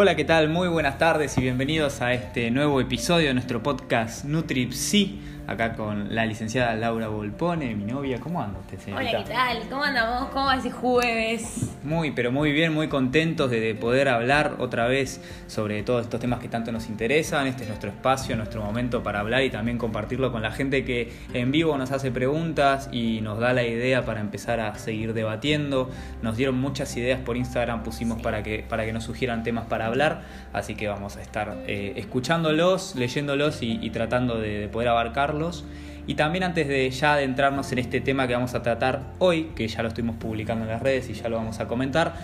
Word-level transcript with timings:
Hola, 0.00 0.14
¿qué 0.14 0.24
tal? 0.24 0.48
Muy 0.48 0.68
buenas 0.68 0.96
tardes 0.96 1.36
y 1.38 1.40
bienvenidos 1.40 2.02
a 2.02 2.12
este 2.12 2.52
nuevo 2.52 2.80
episodio 2.80 3.26
de 3.26 3.34
nuestro 3.34 3.64
podcast 3.64 4.24
NutriPsi 4.26 5.18
acá 5.48 5.72
con 5.72 6.14
la 6.14 6.26
licenciada 6.26 6.74
Laura 6.74 7.08
Volpone, 7.08 7.74
mi 7.74 7.84
novia. 7.84 8.20
¿Cómo 8.20 8.42
anda 8.42 8.60
usted, 8.60 8.78
señorita? 8.78 9.10
Hola, 9.10 9.24
¿qué 9.24 9.32
tal? 9.32 9.68
¿Cómo 9.70 9.82
andamos? 9.82 10.28
¿Cómo 10.28 10.44
va 10.44 10.56
ese 10.56 10.70
jueves? 10.70 11.70
Muy, 11.82 12.10
pero 12.10 12.30
muy 12.30 12.52
bien, 12.52 12.74
muy 12.74 12.88
contentos 12.88 13.50
de 13.50 13.74
poder 13.74 14.10
hablar 14.10 14.56
otra 14.58 14.86
vez 14.86 15.22
sobre 15.46 15.82
todos 15.82 16.02
estos 16.02 16.20
temas 16.20 16.40
que 16.40 16.48
tanto 16.48 16.70
nos 16.70 16.90
interesan. 16.90 17.46
Este 17.46 17.62
es 17.62 17.68
nuestro 17.68 17.88
espacio, 17.88 18.36
nuestro 18.36 18.62
momento 18.62 19.02
para 19.02 19.20
hablar 19.20 19.42
y 19.42 19.48
también 19.48 19.78
compartirlo 19.78 20.30
con 20.32 20.42
la 20.42 20.50
gente 20.50 20.84
que 20.84 21.10
en 21.32 21.50
vivo 21.50 21.78
nos 21.78 21.92
hace 21.92 22.10
preguntas 22.10 22.90
y 22.92 23.22
nos 23.22 23.38
da 23.38 23.54
la 23.54 23.62
idea 23.62 24.04
para 24.04 24.20
empezar 24.20 24.60
a 24.60 24.74
seguir 24.74 25.14
debatiendo. 25.14 25.90
Nos 26.20 26.36
dieron 26.36 26.58
muchas 26.58 26.94
ideas 26.98 27.20
por 27.20 27.38
Instagram, 27.38 27.84
pusimos 27.84 28.20
para, 28.20 28.42
que, 28.42 28.66
para 28.68 28.84
que 28.84 28.92
nos 28.92 29.04
sugieran 29.04 29.42
temas 29.44 29.64
para 29.64 29.87
hablar, 29.88 30.22
así 30.52 30.74
que 30.74 30.88
vamos 30.88 31.16
a 31.16 31.22
estar 31.22 31.56
eh, 31.66 31.94
escuchándolos, 31.96 32.94
leyéndolos 32.96 33.58
y, 33.62 33.90
tratando 33.90 34.38
de 34.38 34.68
poder 34.68 34.88
abarcarlos 34.88 35.64
y 36.06 36.14
también 36.14 36.44
antes 36.44 36.68
de 36.68 36.90
ya 36.90 37.14
adentrarnos 37.14 37.70
en 37.72 37.78
este 37.78 38.00
tema 38.00 38.26
que 38.26 38.34
vamos 38.34 38.54
a 38.54 38.62
tratar 38.62 39.02
hoy, 39.18 39.50
que 39.54 39.68
ya 39.68 39.82
lo 39.82 39.88
estuvimos 39.88 40.16
publicando 40.16 40.64
en 40.64 40.70
las 40.70 40.82
redes 40.82 41.10
y 41.10 41.14
ya 41.14 41.28
lo 41.28 41.36
vamos 41.36 41.60
a 41.60 41.68
comentar, 41.68 42.14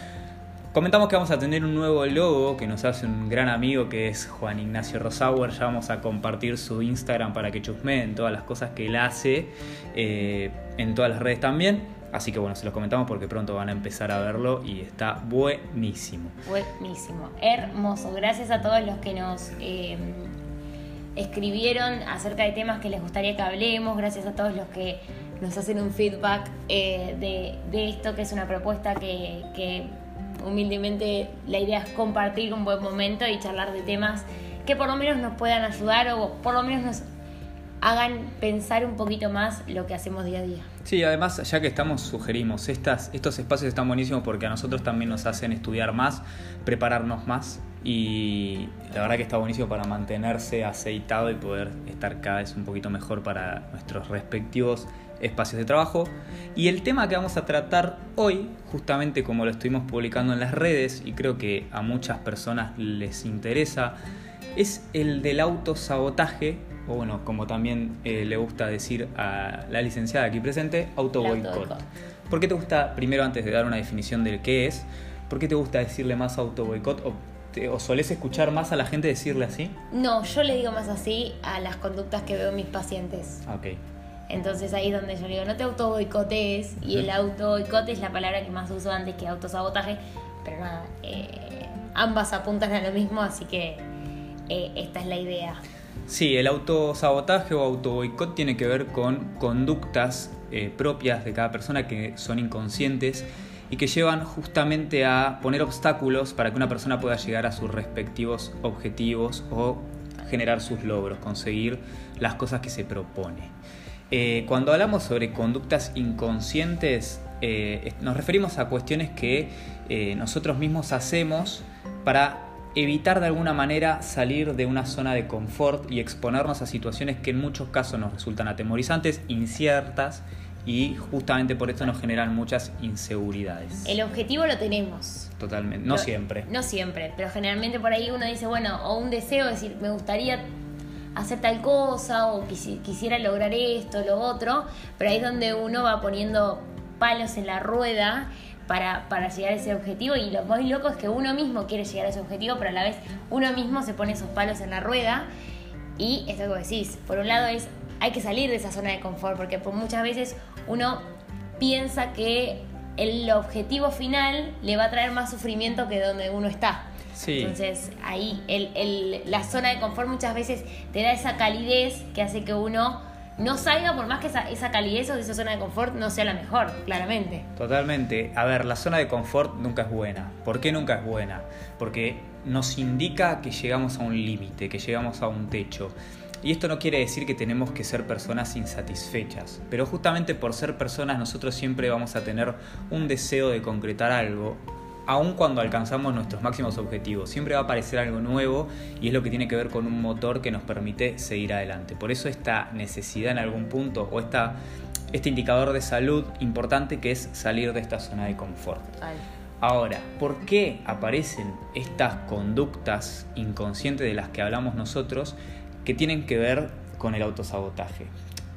comentamos 0.74 1.08
que 1.08 1.14
vamos 1.14 1.30
a 1.30 1.38
tener 1.38 1.64
un 1.64 1.74
nuevo 1.74 2.04
logo 2.04 2.56
que 2.56 2.66
nos 2.66 2.84
hace 2.84 3.06
un 3.06 3.28
gran 3.28 3.48
amigo 3.48 3.88
que 3.88 4.08
es 4.08 4.26
Juan 4.26 4.58
Ignacio 4.58 4.98
Rosauer. 4.98 5.50
Ya 5.52 5.66
vamos 5.66 5.88
a 5.90 6.00
compartir 6.00 6.58
su 6.58 6.82
Instagram 6.82 7.32
para 7.32 7.52
que 7.52 7.62
chusmeen 7.62 8.16
todas 8.16 8.32
las 8.32 8.42
cosas 8.42 8.70
que 8.70 8.86
él 8.86 8.96
hace 8.96 9.50
eh, 9.94 10.50
en 10.76 10.94
todas 10.96 11.12
las 11.12 11.20
redes 11.20 11.38
también. 11.38 11.93
Así 12.14 12.30
que 12.30 12.38
bueno, 12.38 12.54
se 12.54 12.64
los 12.64 12.72
comentamos 12.72 13.08
porque 13.08 13.26
pronto 13.26 13.56
van 13.56 13.68
a 13.68 13.72
empezar 13.72 14.12
a 14.12 14.20
verlo 14.20 14.62
y 14.64 14.82
está 14.82 15.20
buenísimo. 15.26 16.30
Buenísimo, 16.48 17.30
hermoso. 17.42 18.12
Gracias 18.12 18.52
a 18.52 18.62
todos 18.62 18.80
los 18.86 18.98
que 18.98 19.14
nos 19.14 19.50
eh, 19.58 19.98
escribieron 21.16 22.04
acerca 22.04 22.44
de 22.44 22.52
temas 22.52 22.80
que 22.80 22.88
les 22.88 23.02
gustaría 23.02 23.34
que 23.34 23.42
hablemos, 23.42 23.96
gracias 23.96 24.26
a 24.26 24.32
todos 24.32 24.54
los 24.54 24.68
que 24.68 25.00
nos 25.40 25.58
hacen 25.58 25.80
un 25.80 25.90
feedback 25.90 26.48
eh, 26.68 27.16
de, 27.72 27.88
esto, 27.88 28.14
que 28.14 28.22
es 28.22 28.30
una 28.30 28.46
propuesta 28.46 28.94
que, 28.94 29.88
humildemente 30.46 31.30
la 31.48 31.58
idea 31.58 31.80
es 31.80 31.90
compartir 31.90 32.54
un 32.54 32.64
buen 32.64 32.80
momento 32.80 33.26
y 33.26 33.40
charlar 33.40 33.72
de 33.72 33.82
temas 33.82 34.24
que 34.66 34.76
por 34.76 34.86
lo 34.86 34.94
menos 34.94 35.16
nos 35.16 35.34
puedan 35.34 35.64
ayudar 35.64 36.12
o 36.12 36.34
por 36.42 36.54
lo 36.54 36.62
menos 36.62 36.84
nos 36.84 37.02
hagan 37.84 38.30
pensar 38.40 38.86
un 38.86 38.96
poquito 38.96 39.28
más 39.28 39.62
lo 39.68 39.86
que 39.86 39.92
hacemos 39.92 40.24
día 40.24 40.38
a 40.38 40.42
día. 40.42 40.62
Sí, 40.84 41.04
además, 41.04 41.42
ya 41.48 41.60
que 41.60 41.66
estamos, 41.66 42.00
sugerimos, 42.00 42.70
estas, 42.70 43.10
estos 43.12 43.38
espacios 43.38 43.68
están 43.68 43.86
buenísimos 43.86 44.22
porque 44.22 44.46
a 44.46 44.48
nosotros 44.48 44.82
también 44.82 45.10
nos 45.10 45.26
hacen 45.26 45.52
estudiar 45.52 45.92
más, 45.92 46.22
prepararnos 46.64 47.26
más 47.26 47.60
y 47.84 48.70
la 48.94 49.02
verdad 49.02 49.16
que 49.16 49.22
está 49.22 49.36
buenísimo 49.36 49.68
para 49.68 49.84
mantenerse 49.84 50.64
aceitado 50.64 51.30
y 51.30 51.34
poder 51.34 51.72
estar 51.86 52.22
cada 52.22 52.38
vez 52.38 52.56
un 52.56 52.64
poquito 52.64 52.88
mejor 52.88 53.22
para 53.22 53.68
nuestros 53.72 54.08
respectivos 54.08 54.88
espacios 55.20 55.58
de 55.58 55.66
trabajo. 55.66 56.04
Y 56.56 56.68
el 56.68 56.82
tema 56.82 57.06
que 57.06 57.16
vamos 57.16 57.36
a 57.36 57.44
tratar 57.44 57.98
hoy, 58.16 58.48
justamente 58.72 59.22
como 59.24 59.44
lo 59.44 59.50
estuvimos 59.50 59.82
publicando 59.82 60.32
en 60.32 60.40
las 60.40 60.52
redes 60.52 61.02
y 61.04 61.12
creo 61.12 61.36
que 61.36 61.66
a 61.70 61.82
muchas 61.82 62.18
personas 62.20 62.78
les 62.78 63.26
interesa, 63.26 63.96
es 64.56 64.86
el 64.94 65.20
del 65.20 65.40
autosabotaje, 65.40 66.58
o 66.88 66.94
bueno, 66.94 67.24
como 67.24 67.46
también 67.46 67.96
eh, 68.04 68.24
le 68.24 68.36
gusta 68.36 68.66
decir 68.66 69.08
a 69.16 69.66
la 69.70 69.82
licenciada 69.82 70.26
aquí 70.26 70.40
presente, 70.40 70.88
auto 70.96 71.22
boicot. 71.22 71.76
¿Por 72.30 72.40
qué 72.40 72.48
te 72.48 72.54
gusta, 72.54 72.94
primero 72.94 73.24
antes 73.24 73.44
de 73.44 73.50
dar 73.50 73.66
una 73.66 73.76
definición 73.76 74.24
de 74.24 74.40
qué 74.40 74.66
es, 74.66 74.84
por 75.28 75.38
qué 75.38 75.48
te 75.48 75.54
gusta 75.54 75.78
decirle 75.78 76.16
más 76.16 76.38
auto 76.38 76.64
boicot 76.64 77.04
o 77.04 77.12
¿O 77.70 77.78
solés 77.78 78.10
escuchar 78.10 78.50
más 78.50 78.72
a 78.72 78.76
la 78.76 78.84
gente 78.84 79.08
decirle 79.08 79.44
así? 79.44 79.70
No, 79.92 80.24
yo 80.24 80.42
le 80.42 80.56
digo 80.56 80.72
más 80.72 80.88
así 80.88 81.32
a 81.42 81.60
las 81.60 81.76
conductas 81.76 82.22
que 82.22 82.36
veo 82.36 82.48
en 82.48 82.56
mis 82.56 82.66
pacientes. 82.66 83.42
Ok. 83.48 83.76
Entonces 84.28 84.72
ahí 84.74 84.88
es 84.88 85.00
donde 85.00 85.16
yo 85.16 85.28
digo, 85.28 85.44
no 85.44 85.56
te 85.56 85.62
auto 85.62 85.90
boicotes 85.90 86.76
y 86.82 86.98
el 86.98 87.10
auto 87.10 87.50
boicote 87.50 87.92
es 87.92 88.00
la 88.00 88.10
palabra 88.10 88.42
que 88.42 88.50
más 88.50 88.70
uso 88.70 88.90
antes 88.90 89.14
que 89.14 89.28
autosabotaje, 89.28 89.98
pero 90.44 90.58
nada, 90.58 90.84
eh, 91.02 91.68
ambas 91.94 92.32
apuntan 92.32 92.72
a 92.72 92.80
lo 92.80 92.90
mismo, 92.90 93.20
así 93.20 93.44
que 93.44 93.76
eh, 94.48 94.72
esta 94.74 95.00
es 95.00 95.06
la 95.06 95.16
idea. 95.16 95.54
Sí, 96.06 96.36
el 96.36 96.46
autosabotaje 96.46 97.54
o 97.54 97.62
autoboicot 97.62 98.34
tiene 98.34 98.56
que 98.56 98.66
ver 98.66 98.86
con 98.86 99.36
conductas 99.38 100.30
eh, 100.52 100.70
propias 100.76 101.24
de 101.24 101.32
cada 101.32 101.50
persona 101.50 101.88
que 101.88 102.12
son 102.16 102.38
inconscientes 102.38 103.24
y 103.70 103.76
que 103.78 103.86
llevan 103.86 104.22
justamente 104.22 105.06
a 105.06 105.40
poner 105.42 105.62
obstáculos 105.62 106.34
para 106.34 106.50
que 106.50 106.56
una 106.56 106.68
persona 106.68 107.00
pueda 107.00 107.16
llegar 107.16 107.46
a 107.46 107.52
sus 107.52 107.70
respectivos 107.70 108.52
objetivos 108.60 109.44
o 109.50 109.78
generar 110.28 110.60
sus 110.60 110.84
logros, 110.84 111.18
conseguir 111.18 111.78
las 112.20 112.34
cosas 112.34 112.60
que 112.60 112.68
se 112.68 112.84
propone. 112.84 113.48
Eh, 114.10 114.44
cuando 114.46 114.72
hablamos 114.72 115.04
sobre 115.04 115.32
conductas 115.32 115.90
inconscientes, 115.94 117.22
eh, 117.40 117.94
nos 118.02 118.14
referimos 118.14 118.58
a 118.58 118.68
cuestiones 118.68 119.10
que 119.10 119.48
nosotros 120.16 120.56
mismos 120.58 120.92
hacemos 120.92 121.62
para 122.04 122.43
evitar 122.74 123.20
de 123.20 123.26
alguna 123.26 123.52
manera 123.52 124.02
salir 124.02 124.54
de 124.54 124.66
una 124.66 124.86
zona 124.86 125.14
de 125.14 125.26
confort 125.26 125.90
y 125.90 126.00
exponernos 126.00 126.62
a 126.62 126.66
situaciones 126.66 127.18
que 127.18 127.30
en 127.30 127.40
muchos 127.40 127.68
casos 127.68 128.00
nos 128.00 128.12
resultan 128.12 128.48
atemorizantes, 128.48 129.20
inciertas 129.28 130.22
y 130.66 130.96
justamente 130.96 131.54
por 131.54 131.70
esto 131.70 131.86
nos 131.86 132.00
generan 132.00 132.34
muchas 132.34 132.72
inseguridades. 132.80 133.84
El 133.86 134.02
objetivo 134.02 134.46
lo 134.46 134.56
tenemos. 134.56 135.30
Totalmente, 135.38 135.86
no 135.86 135.98
siempre. 135.98 136.46
No 136.50 136.62
siempre, 136.62 137.12
pero 137.16 137.30
generalmente 137.30 137.78
por 137.78 137.92
ahí 137.92 138.10
uno 138.10 138.26
dice, 138.26 138.46
bueno, 138.46 138.80
o 138.84 138.98
un 138.98 139.10
deseo, 139.10 139.46
decir, 139.46 139.76
me 139.80 139.90
gustaría 139.90 140.40
hacer 141.14 141.40
tal 141.40 141.60
cosa 141.60 142.26
o 142.26 142.46
quisiera 142.48 143.18
lograr 143.18 143.52
esto, 143.52 144.02
lo 144.04 144.18
otro, 144.18 144.64
pero 144.98 145.10
ahí 145.10 145.18
es 145.18 145.22
donde 145.22 145.54
uno 145.54 145.82
va 145.82 146.00
poniendo 146.00 146.60
palos 146.98 147.36
en 147.36 147.46
la 147.46 147.60
rueda 147.60 148.30
para, 148.66 149.08
para 149.08 149.28
llegar 149.28 149.52
a 149.52 149.56
ese 149.56 149.74
objetivo. 149.74 150.16
Y 150.16 150.30
lo 150.30 150.44
más 150.44 150.64
loco 150.64 150.88
es 150.88 150.96
que 150.96 151.08
uno 151.08 151.34
mismo 151.34 151.66
quiere 151.66 151.84
llegar 151.84 152.06
a 152.06 152.08
ese 152.10 152.20
objetivo, 152.20 152.56
pero 152.58 152.70
a 152.70 152.72
la 152.72 152.84
vez 152.84 152.96
uno 153.30 153.52
mismo 153.52 153.82
se 153.82 153.94
pone 153.94 154.12
esos 154.12 154.28
palos 154.28 154.60
en 154.60 154.70
la 154.70 154.80
rueda. 154.80 155.26
Y 155.98 156.24
esto 156.28 156.52
que 156.52 156.58
decís, 156.60 156.98
por 157.06 157.18
un 157.18 157.28
lado 157.28 157.46
es 157.46 157.68
hay 158.00 158.10
que 158.10 158.20
salir 158.20 158.50
de 158.50 158.56
esa 158.56 158.70
zona 158.70 158.90
de 158.90 159.00
confort, 159.00 159.36
porque 159.36 159.58
por 159.58 159.72
muchas 159.72 160.02
veces 160.02 160.36
uno 160.66 161.00
piensa 161.58 162.12
que 162.12 162.60
el 162.96 163.30
objetivo 163.30 163.90
final 163.90 164.52
le 164.62 164.76
va 164.76 164.84
a 164.84 164.90
traer 164.90 165.10
más 165.12 165.30
sufrimiento 165.30 165.88
que 165.88 166.00
donde 166.00 166.30
uno 166.30 166.48
está. 166.48 166.84
Entonces 167.26 167.92
ahí 168.02 168.42
el, 168.48 169.22
la 169.26 169.44
zona 169.44 169.70
de 169.70 169.80
confort 169.80 170.08
muchas 170.08 170.34
veces 170.34 170.64
te 170.92 171.02
da 171.02 171.12
esa 171.12 171.36
calidez 171.36 172.02
que 172.14 172.22
hace 172.22 172.44
que 172.44 172.54
uno 172.54 173.00
no 173.38 173.56
salga 173.56 173.96
por 173.96 174.06
más 174.06 174.20
que 174.20 174.28
esa, 174.28 174.70
calidez 174.70 175.10
o 175.10 175.14
esa 175.14 175.34
zona 175.34 175.52
de 175.52 175.58
confort 175.58 175.94
no 175.94 176.10
sea 176.10 176.24
la 176.24 176.34
mejor, 176.34 176.70
claramente. 176.84 177.44
Totalmente. 177.56 178.32
A 178.36 178.44
ver, 178.44 178.64
la 178.64 178.76
zona 178.76 178.98
de 178.98 179.08
confort 179.08 179.56
nunca 179.56 179.82
es 179.82 179.90
buena. 179.90 180.30
¿Por 180.44 180.60
qué 180.60 180.72
nunca 180.72 180.96
es 180.96 181.04
buena? 181.04 181.42
Porque 181.78 182.16
nos 182.44 182.78
indica 182.78 183.40
que 183.40 183.50
llegamos 183.50 183.98
a 183.98 184.02
un 184.02 184.14
límite, 184.14 184.68
que 184.68 184.78
llegamos 184.78 185.22
a 185.22 185.28
un 185.28 185.48
techo. 185.48 185.90
Y 186.42 186.52
esto 186.52 186.68
no 186.68 186.78
quiere 186.78 186.98
decir 186.98 187.24
que 187.26 187.34
tenemos 187.34 187.70
que 187.70 187.84
ser 187.84 188.06
personas 188.06 188.54
insatisfechas, 188.54 189.62
pero 189.70 189.86
justamente 189.86 190.34
por 190.34 190.52
ser 190.52 190.76
personas 190.76 191.18
nosotros 191.18 191.54
siempre 191.54 191.88
vamos 191.88 192.16
a 192.16 192.22
tener 192.22 192.54
un 192.90 193.08
deseo 193.08 193.48
de 193.48 193.62
concretar 193.62 194.12
algo, 194.12 194.58
aun 195.06 195.34
cuando 195.34 195.60
alcanzamos 195.60 196.14
nuestros 196.14 196.42
máximos 196.42 196.78
objetivos. 196.78 197.30
Siempre 197.30 197.54
va 197.54 197.60
a 197.60 197.64
aparecer 197.64 197.98
algo 197.98 198.20
nuevo 198.20 198.68
y 199.00 199.08
es 199.08 199.14
lo 199.14 199.22
que 199.22 199.30
tiene 199.30 199.48
que 199.48 199.56
ver 199.56 199.68
con 199.68 199.86
un 199.86 200.00
motor 200.00 200.40
que 200.40 200.50
nos 200.50 200.62
permite 200.62 201.18
seguir 201.18 201.52
adelante. 201.52 201.96
Por 201.96 202.10
eso 202.10 202.28
esta 202.28 202.70
necesidad 202.72 203.32
en 203.32 203.38
algún 203.38 203.66
punto 203.66 204.08
o 204.10 204.20
esta, 204.20 204.56
este 205.12 205.28
indicador 205.28 205.72
de 205.72 205.80
salud 205.80 206.24
importante 206.40 207.00
que 207.00 207.10
es 207.10 207.28
salir 207.32 207.72
de 207.72 207.80
esta 207.80 208.00
zona 208.00 208.26
de 208.26 208.36
confort. 208.36 208.82
Ahora, 209.60 209.98
¿por 210.18 210.44
qué 210.44 210.82
aparecen 210.84 211.54
estas 211.74 212.14
conductas 212.28 213.26
inconscientes 213.34 214.06
de 214.06 214.12
las 214.12 214.28
que 214.28 214.42
hablamos 214.42 214.74
nosotros? 214.74 215.36
que 215.84 215.94
tienen 215.94 216.26
que 216.26 216.38
ver 216.38 216.70
con 216.98 217.14
el 217.14 217.22
autosabotaje. 217.22 218.06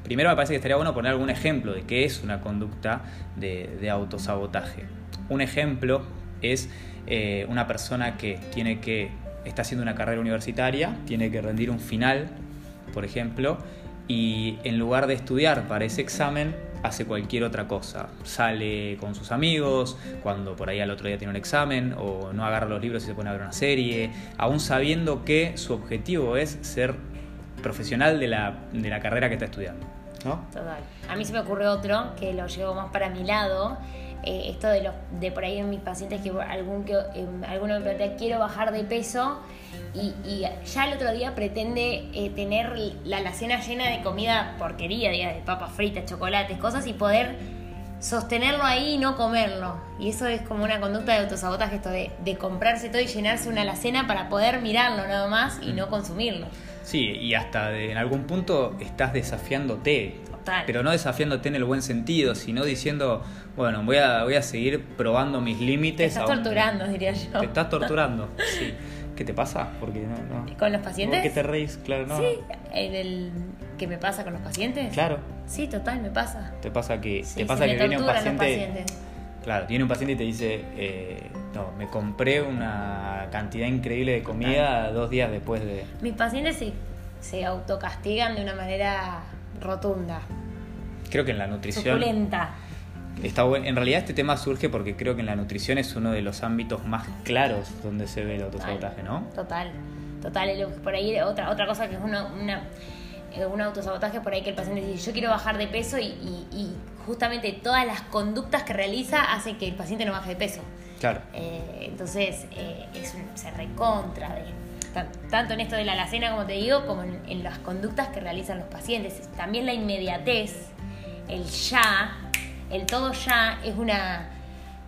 Primero 0.03 0.29
me 0.29 0.35
parece 0.35 0.53
que 0.53 0.57
estaría 0.57 0.77
bueno 0.77 0.93
poner 0.93 1.11
algún 1.11 1.29
ejemplo 1.29 1.73
de 1.73 1.83
qué 1.83 2.05
es 2.05 2.23
una 2.23 2.39
conducta 2.39 3.01
de, 3.35 3.89
autosabotaje. 3.89 4.85
Un 5.29 5.41
ejemplo 5.41 6.03
es 6.41 6.69
eh, 7.07 7.45
una 7.49 7.67
persona 7.67 8.17
que 8.17 8.39
tiene 8.53 8.79
que 8.79 9.09
está 9.45 9.61
haciendo 9.61 9.83
una 9.83 9.95
carrera 9.95 10.19
universitaria, 10.19 10.95
tiene 11.05 11.31
que 11.31 11.41
rendir 11.41 11.69
un 11.69 11.79
final, 11.79 12.27
por 12.93 13.05
ejemplo, 13.05 13.57
y 14.07 14.57
en 14.63 14.77
lugar 14.77 15.07
de 15.07 15.13
estudiar 15.13 15.67
para 15.67 15.85
ese 15.85 16.01
examen, 16.01 16.55
hace 16.83 17.05
cualquier 17.05 17.43
otra 17.43 17.67
cosa. 17.67 18.07
Sale 18.23 18.97
con 18.99 19.15
sus 19.15 19.31
amigos, 19.31 19.97
cuando 20.23 20.55
por 20.55 20.69
ahí 20.69 20.79
al 20.79 20.91
otro 20.91 21.07
día 21.07 21.17
tiene 21.17 21.31
un 21.31 21.37
examen, 21.37 21.95
o 21.97 22.31
no 22.33 22.45
agarra 22.45 22.67
los 22.67 22.81
libros 22.81 23.03
y 23.03 23.07
se 23.07 23.13
pone 23.13 23.29
a 23.29 23.33
ver 23.33 23.41
una 23.41 23.53
serie, 23.53 24.11
aún 24.37 24.59
sabiendo 24.59 25.25
que 25.25 25.57
su 25.57 25.73
objetivo 25.73 26.37
es 26.37 26.57
ser 26.61 26.95
profesional 27.61 28.19
de 28.19 28.27
la, 28.27 28.55
de 28.71 28.89
la 28.89 28.99
carrera 28.99 29.29
que 29.29 29.35
está 29.35 29.45
estudiando. 29.45 29.85
¿no? 30.25 30.41
Total. 30.51 30.79
A 31.09 31.15
mí 31.15 31.25
se 31.25 31.33
me 31.33 31.39
ocurre 31.39 31.67
otro 31.67 32.15
que 32.19 32.33
lo 32.33 32.47
llevo 32.47 32.73
más 32.73 32.91
para 32.91 33.09
mi 33.09 33.23
lado. 33.23 33.77
Eh, 34.27 34.49
esto 34.49 34.67
de 34.67 34.81
los 34.83 34.93
de 35.19 35.31
por 35.31 35.43
ahí 35.45 35.57
en 35.57 35.69
mis 35.69 35.79
pacientes 35.79 36.21
que 36.21 36.29
algún 36.29 36.83
que 36.83 36.93
em, 37.15 37.43
alguno 37.45 37.75
me 37.75 37.81
plantea 37.81 38.15
quiero 38.17 38.39
bajar 38.39 38.71
de 38.71 38.83
peso 38.83 39.39
y, 39.93 40.13
y 40.29 40.45
ya 40.65 40.85
el 40.87 40.93
otro 40.93 41.11
día 41.13 41.33
pretende 41.33 42.09
eh, 42.13 42.29
tener 42.35 42.73
la 43.05 43.17
alacena 43.17 43.59
llena 43.61 43.89
de 43.89 44.01
comida 44.01 44.55
porquería, 44.59 45.11
diga, 45.11 45.33
de 45.33 45.41
papas 45.41 45.71
fritas, 45.71 46.05
chocolates, 46.05 46.57
cosas 46.57 46.85
y 46.87 46.93
poder 46.93 47.35
sostenerlo 47.99 48.63
ahí 48.63 48.93
y 48.93 48.97
no 48.97 49.15
comerlo. 49.17 49.75
Y 49.99 50.09
eso 50.09 50.27
es 50.27 50.41
como 50.41 50.63
una 50.63 50.79
conducta 50.79 51.13
de 51.13 51.19
autosabotaje, 51.19 51.77
esto 51.77 51.89
de, 51.89 52.11
de 52.23 52.37
comprarse 52.37 52.89
todo 52.89 53.01
y 53.01 53.07
llenarse 53.07 53.49
una 53.49 53.61
alacena 53.61 54.05
para 54.07 54.29
poder 54.29 54.61
mirarlo 54.61 55.07
nada 55.07 55.27
más 55.27 55.59
y 55.63 55.71
no 55.73 55.89
consumirlo. 55.89 56.45
Sí, 56.83 56.99
y 57.09 57.33
hasta 57.33 57.69
de- 57.69 57.91
en 57.91 57.97
algún 57.97 58.23
punto 58.25 58.75
estás 58.79 59.13
desafiándote. 59.13 60.15
Total. 60.47 60.63
Pero 60.65 60.81
no 60.83 60.91
desafiándote 60.91 61.49
en 61.49 61.55
el 61.55 61.63
buen 61.65 61.81
sentido, 61.81 62.33
sino 62.35 62.63
diciendo, 62.63 63.21
bueno, 63.57 63.83
voy 63.83 63.97
a, 63.97 64.23
voy 64.23 64.35
a 64.35 64.41
seguir 64.41 64.81
probando 64.95 65.41
mis 65.41 65.57
Te 65.59 65.65
límites. 65.65 66.07
estás 66.07 66.29
aún- 66.29 66.41
torturando, 66.43 66.87
diría 66.87 67.11
yo. 67.11 67.39
Te 67.39 67.45
estás 67.45 67.69
torturando, 67.69 68.29
sí. 68.59 68.73
¿Qué 69.15 69.25
te 69.25 69.33
pasa? 69.33 69.69
Porque 69.79 69.99
no, 70.01 70.15
no. 70.45 70.57
¿Con 70.57 70.71
los 70.71 70.81
pacientes? 70.81 71.19
¿Por 71.19 71.27
qué 71.27 71.33
te 71.33 71.43
reís? 71.43 71.79
Claro, 71.83 72.05
no. 72.07 72.17
Sí, 72.19 72.25
en 72.71 72.95
el 72.95 73.31
¿qué 73.77 73.87
me 73.87 73.97
pasa 73.97 74.23
con 74.23 74.33
los 74.33 74.41
pacientes? 74.41 74.93
Claro. 74.93 75.17
Sí, 75.47 75.67
total, 75.67 76.01
me 76.01 76.11
pasa. 76.11 76.53
Te 76.61 76.69
pasa 76.71 77.01
que, 77.01 77.23
Sí, 77.23 77.39
te 77.39 77.45
pasa 77.45 77.65
que 77.65 77.75
viene 77.75 77.97
un 77.97 78.05
paciente. 78.05 78.85
Claro, 79.43 79.65
viene 79.67 79.83
un 79.83 79.89
paciente 79.89 80.13
y 80.13 80.15
te 80.17 80.23
dice, 80.23 80.61
eh, 80.75 81.19
no, 81.55 81.71
me 81.77 81.87
compré 81.87 82.41
una 82.41 83.27
cantidad 83.31 83.65
increíble 83.67 84.11
de 84.13 84.23
comida 84.23 84.91
dos 84.91 85.09
días 85.09 85.31
después 85.31 85.61
de. 85.63 85.83
Mis 86.01 86.13
pacientes 86.13 86.57
se, 86.57 86.73
se 87.21 87.43
autocastigan 87.45 88.35
de 88.35 88.43
una 88.43 88.53
manera 88.55 89.23
rotunda, 89.61 90.21
Creo 91.09 91.23
que 91.25 91.31
en 91.31 91.37
la 91.37 91.47
nutrición. 91.47 91.83
suculenta. 91.99 92.51
Está 93.23 93.43
buen- 93.43 93.65
En 93.65 93.75
realidad 93.75 93.99
este 94.01 94.13
tema 94.13 94.37
surge 94.37 94.69
porque 94.69 94.95
creo 94.95 95.15
que 95.15 95.21
en 95.21 95.25
la 95.27 95.35
nutrición 95.35 95.77
es 95.79 95.95
uno 95.95 96.11
de 96.11 96.21
los 96.21 96.43
ámbitos 96.43 96.85
más 96.85 97.07
claros 97.23 97.69
donde 97.81 98.07
se 98.07 98.23
ve 98.23 98.35
el 98.35 98.43
autosabotaje, 98.43 99.01
¿no? 99.03 99.21
Total, 99.33 99.71
total. 100.21 100.49
Por 100.83 100.93
ahí 100.93 101.19
otra, 101.21 101.49
otra 101.49 101.65
cosa 101.65 101.87
que 101.89 101.95
es 101.95 102.01
una, 102.01 102.25
una, 102.25 102.61
eh, 103.33 103.45
un 103.45 103.59
autosabotaje, 103.61 104.19
por 104.21 104.33
ahí 104.33 104.41
que 104.43 104.49
el 104.51 104.55
paciente 104.55 104.85
dice, 104.85 105.07
yo 105.07 105.13
quiero 105.13 105.29
bajar 105.29 105.57
de 105.57 105.65
peso 105.67 105.97
y, 105.97 106.03
y- 106.05 106.47
y 106.51 106.75
justamente 107.07 107.51
todas 107.53 107.87
las 107.87 108.01
conductas 108.01 108.61
que 108.63 108.73
realiza 108.73 109.33
hacen 109.33 109.57
que 109.57 109.67
el 109.67 109.73
paciente 109.75 110.05
no 110.05 110.11
baje 110.11 110.29
de 110.31 110.35
peso. 110.35 110.61
Claro. 110.99 111.21
Eh, 111.33 111.87
entonces 111.89 112.45
eh, 112.55 112.85
es 112.93 113.15
un- 113.15 113.35
se 113.35 113.49
recontra 113.51 114.29
de 114.35 114.43
tanto 115.29 115.53
en 115.53 115.61
esto 115.61 115.75
de 115.75 115.85
la 115.85 115.93
alacena 115.93 116.31
como 116.31 116.45
te 116.45 116.53
digo 116.53 116.85
como 116.85 117.03
en, 117.03 117.19
en 117.27 117.43
las 117.43 117.57
conductas 117.59 118.07
que 118.09 118.19
realizan 118.19 118.57
los 118.59 118.67
pacientes 118.67 119.27
también 119.37 119.65
la 119.65 119.73
inmediatez 119.73 120.67
el 121.27 121.43
ya 121.45 122.17
el 122.69 122.85
todo 122.85 123.11
ya 123.13 123.59
es 123.63 123.75
una 123.75 124.29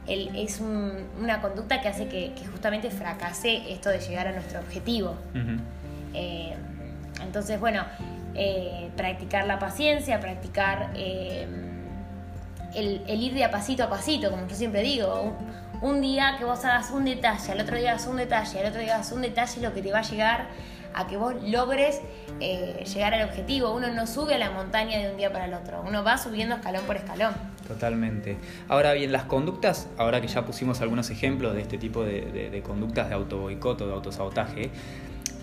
el- 0.08 0.36
es 0.36 0.60
un- 0.60 1.08
una 1.22 1.40
conducta 1.42 1.82
que 1.82 1.88
hace 1.90 2.08
que, 2.08 2.34
que 2.34 2.46
justamente 2.48 2.90
fracase 2.90 3.72
esto 3.72 3.90
de 3.90 4.00
llegar 4.00 4.28
a 4.28 4.32
nuestro 4.32 4.60
objetivo 4.60 5.16
eh, 6.14 6.56
entonces, 7.22 7.60
bueno, 7.60 7.84
eh, 8.34 8.90
practicar 8.96 9.46
la 9.46 9.60
paciencia, 9.60 10.20
practicar 10.22 10.90
eh, 10.96 11.46
el, 12.74 13.02
el 13.08 13.22
ir 13.22 13.34
de 13.34 13.44
a 13.44 13.52
pasito 13.52 13.84
a 13.84 13.90
pasito, 13.90 14.32
como 14.32 14.48
yo 14.48 14.56
siempre 14.56 14.82
digo. 14.82 15.22
Un, 15.22 15.34
un 15.81 16.02
día 16.02 16.36
que 16.38 16.46
vos 16.46 16.64
hagas 16.66 16.92
un 16.92 17.06
detalle, 17.06 17.52
al 17.52 17.62
otro 17.62 17.78
día 17.78 17.92
hagas 17.92 18.08
un 18.08 18.18
detalle, 18.18 18.60
al 18.60 18.66
otro 18.68 18.81
día 18.81 18.96
hagas 18.96 19.12
un 19.12 19.22
detalle, 19.22 19.62
lo 19.62 19.74
que 19.74 19.81
te 19.81 19.92
va 19.92 20.00
a 20.00 20.04
llegar 20.04 20.48
a 20.94 21.06
que 21.08 21.18
vos 21.18 21.36
logres 21.44 22.02
eh, 22.40 22.84
llegar 22.94 23.14
al 23.14 23.28
objetivo. 23.30 23.74
Uno 23.76 23.90
no 23.94 24.08
sube 24.08 24.34
a 24.36 24.38
la 24.40 24.50
montaña 24.52 24.98
de 24.98 25.12
un 25.12 25.18
día 25.18 25.31
para 25.31 25.46
el 25.46 25.54
otro, 25.54 25.84
uno 25.88 26.04
va 26.04 26.18
subiendo 26.18 26.56
escalón 26.56 26.84
por 26.86 26.96
escalón. 26.98 27.34
Totalmente. 27.68 28.38
Ahora 28.68 28.94
bien, 28.94 29.12
las 29.12 29.24
conductas, 29.26 29.88
ahora 29.98 30.20
que 30.22 30.28
ya 30.28 30.44
pusimos 30.46 30.81
algunos 30.81 31.10
ejemplos 31.12 31.54
de 31.54 31.62
este 31.62 31.78
tipo 31.78 32.04
de, 32.04 32.22
de- 32.22 32.50
de 32.50 32.62
conductas 32.62 33.10
de 33.10 33.16
autoboicoto, 33.16 33.86
de 33.88 33.94
autosabotaje, 33.94 34.72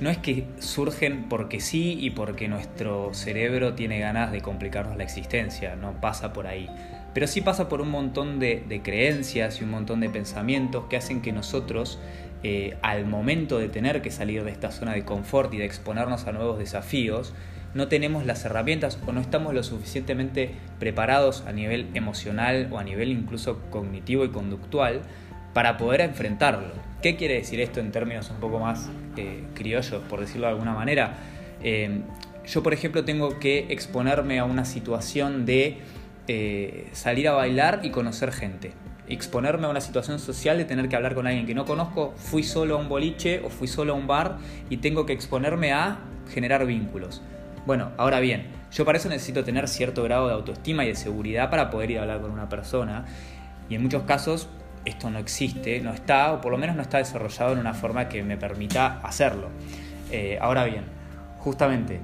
no 0.00 0.10
es 0.10 0.18
que 0.18 0.46
surgen 0.58 1.28
porque 1.28 1.60
sí 1.60 1.96
y 2.00 2.10
porque 2.10 2.48
nuestro 2.48 3.14
cerebro 3.14 3.74
tiene 3.74 3.98
ganas 4.00 4.32
de 4.32 4.42
complicarnos 4.42 4.96
la 4.96 5.04
existencia, 5.04 5.76
no 5.76 5.92
pasa 6.00 6.32
por 6.32 6.46
ahí. 6.48 6.68
Pero 7.16 7.26
sí 7.26 7.40
pasa 7.40 7.70
por 7.70 7.80
un 7.80 7.88
montón 7.88 8.38
de, 8.38 8.80
creencias 8.84 9.62
y 9.62 9.64
un 9.64 9.70
montón 9.70 10.00
de 10.00 10.10
pensamientos 10.10 10.84
que 10.90 10.98
hacen 10.98 11.22
que 11.22 11.32
nosotros, 11.32 11.98
eh, 12.42 12.76
al 12.82 13.06
momento 13.06 13.56
de 13.56 13.70
tener 13.70 14.02
que 14.02 14.10
salir 14.10 14.44
de 14.44 14.50
esta 14.50 14.70
zona 14.70 14.92
de 14.92 15.06
confort 15.06 15.54
y 15.54 15.56
de 15.56 15.64
exponernos 15.64 16.26
a 16.26 16.32
nuevos 16.32 16.58
desafíos, 16.58 17.32
no 17.72 17.88
tenemos 17.88 18.26
las 18.26 18.44
herramientas 18.44 18.98
o 19.06 19.12
no 19.12 19.22
estamos 19.22 19.54
lo 19.54 19.62
suficientemente 19.62 20.50
preparados 20.78 21.42
a 21.46 21.52
nivel 21.52 21.86
emocional 21.94 22.68
o 22.70 22.78
a 22.78 22.84
nivel 22.84 23.10
incluso 23.10 23.62
cognitivo 23.70 24.26
y 24.26 24.28
conductual 24.28 25.00
para 25.54 25.78
poder 25.78 26.02
enfrentarlo. 26.02 26.74
¿Qué 27.00 27.16
quiere 27.16 27.36
decir 27.36 27.62
esto 27.62 27.80
en 27.80 27.92
términos 27.92 28.28
un 28.28 28.40
poco 28.40 28.58
más 28.58 28.90
eh, 29.16 29.42
criollos, 29.54 30.02
por 30.02 30.20
decirlo 30.20 30.48
de 30.48 30.52
alguna 30.52 30.74
manera? 30.74 31.14
Eh, 31.62 32.02
yo, 32.46 32.62
por 32.62 32.74
ejemplo, 32.74 33.06
tengo 33.06 33.38
que 33.38 33.68
exponerme 33.70 34.38
a 34.38 34.44
una 34.44 34.66
situación 34.66 35.46
de 35.46 35.78
eh, 36.28 36.88
salir 36.92 37.28
a 37.28 37.32
bailar 37.32 37.80
y 37.82 37.90
conocer 37.90 38.32
gente. 38.32 38.72
Exponerme 39.08 39.66
a 39.66 39.70
una 39.70 39.80
situación 39.80 40.18
social 40.18 40.58
de 40.58 40.64
tener 40.64 40.88
que 40.88 40.96
hablar 40.96 41.14
con 41.14 41.26
alguien 41.26 41.46
que 41.46 41.54
no 41.54 41.64
conozco, 41.64 42.14
fui 42.16 42.42
solo 42.42 42.76
a 42.76 42.78
un 42.78 42.88
boliche 42.88 43.40
o 43.44 43.50
fui 43.50 43.68
solo 43.68 43.92
a 43.92 43.96
un 43.96 44.06
bar 44.06 44.38
y 44.68 44.78
tengo 44.78 45.06
que 45.06 45.12
exponerme 45.12 45.72
a 45.72 45.98
generar 46.32 46.66
vínculos. 46.66 47.22
Bueno, 47.66 47.92
ahora 47.96 48.20
bien, 48.20 48.46
yo 48.72 48.84
para 48.84 48.98
eso 48.98 49.08
necesito 49.08 49.44
tener 49.44 49.68
cierto 49.68 50.02
grado 50.02 50.28
de 50.28 50.34
autoestima 50.34 50.84
y 50.84 50.88
de 50.88 50.96
seguridad 50.96 51.50
para 51.50 51.70
poder 51.70 51.92
ir 51.92 51.98
a 51.98 52.02
hablar 52.02 52.20
con 52.20 52.30
una 52.30 52.48
persona. 52.48 53.04
Y 53.68 53.74
en 53.74 53.82
muchos 53.82 54.02
casos 54.02 54.48
esto 54.84 55.10
no 55.10 55.18
existe, 55.18 55.80
no 55.80 55.92
está, 55.92 56.32
o 56.32 56.40
por 56.40 56.52
lo 56.52 56.58
menos 56.58 56.76
no 56.76 56.82
está 56.82 56.98
desarrollado 56.98 57.52
en 57.52 57.58
una 57.58 57.74
forma 57.74 58.08
que 58.08 58.22
me 58.22 58.36
permita 58.36 59.00
hacerlo. 59.02 59.48
Eh, 60.10 60.38
ahora 60.40 60.64
bien, 60.64 60.84
justamente, 61.38 62.00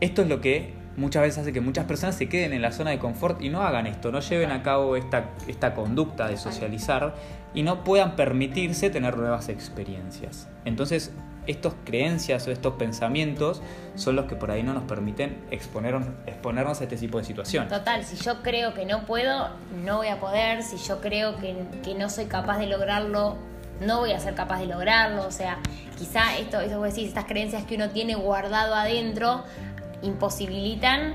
esto 0.00 0.22
es 0.22 0.28
lo 0.28 0.40
que 0.40 0.74
muchas 0.96 1.22
veces 1.22 1.38
hace 1.38 1.52
que 1.52 1.60
muchas 1.60 1.86
personas 1.86 2.14
se 2.14 2.28
queden 2.28 2.52
en 2.52 2.62
la 2.62 2.72
zona 2.72 2.90
de 2.90 2.98
confort 2.98 3.42
y 3.42 3.48
no 3.48 3.62
hagan 3.62 3.86
esto, 3.86 4.12
no 4.12 4.20
lleven 4.20 4.50
a 4.50 4.62
cabo 4.62 4.96
esta, 4.96 5.30
esta 5.48 5.74
conducta 5.74 6.28
de 6.28 6.36
socializar 6.36 7.14
y 7.54 7.62
no 7.62 7.84
puedan 7.84 8.16
permitirse 8.16 8.90
tener 8.90 9.16
nuevas 9.16 9.48
experiencias. 9.48 10.48
Entonces, 10.64 11.12
estas 11.46 11.74
creencias 11.84 12.46
o 12.46 12.50
estos 12.50 12.74
pensamientos 12.74 13.60
son 13.96 14.16
los 14.16 14.26
que 14.26 14.34
por 14.34 14.50
ahí 14.50 14.62
no 14.62 14.72
nos 14.72 14.84
permiten 14.84 15.44
exponernos, 15.50 16.08
exponernos 16.26 16.80
a 16.80 16.84
este 16.84 16.96
tipo 16.96 17.18
de 17.18 17.24
situaciones. 17.24 17.70
Total, 17.70 18.04
si 18.04 18.16
yo 18.16 18.42
creo 18.42 18.74
que 18.74 18.86
no 18.86 19.04
puedo, 19.04 19.50
no 19.84 19.98
voy 19.98 20.08
a 20.08 20.20
poder. 20.20 20.62
Si 20.62 20.76
yo 20.78 21.00
creo 21.00 21.36
que, 21.36 21.54
que 21.82 21.94
no 21.94 22.08
soy 22.08 22.26
capaz 22.26 22.58
de 22.58 22.66
lograrlo, 22.66 23.36
no 23.80 23.98
voy 23.98 24.12
a 24.12 24.20
ser 24.20 24.34
capaz 24.34 24.60
de 24.60 24.66
lograrlo. 24.66 25.26
O 25.26 25.30
sea, 25.30 25.58
quizá 25.98 26.36
esto, 26.38 26.60
eso 26.60 26.78
vos 26.78 26.88
decís, 26.88 27.08
estas 27.08 27.26
creencias 27.26 27.64
que 27.64 27.74
uno 27.76 27.90
tiene 27.90 28.14
guardado 28.14 28.74
adentro 28.74 29.44
imposibilitan 30.04 31.14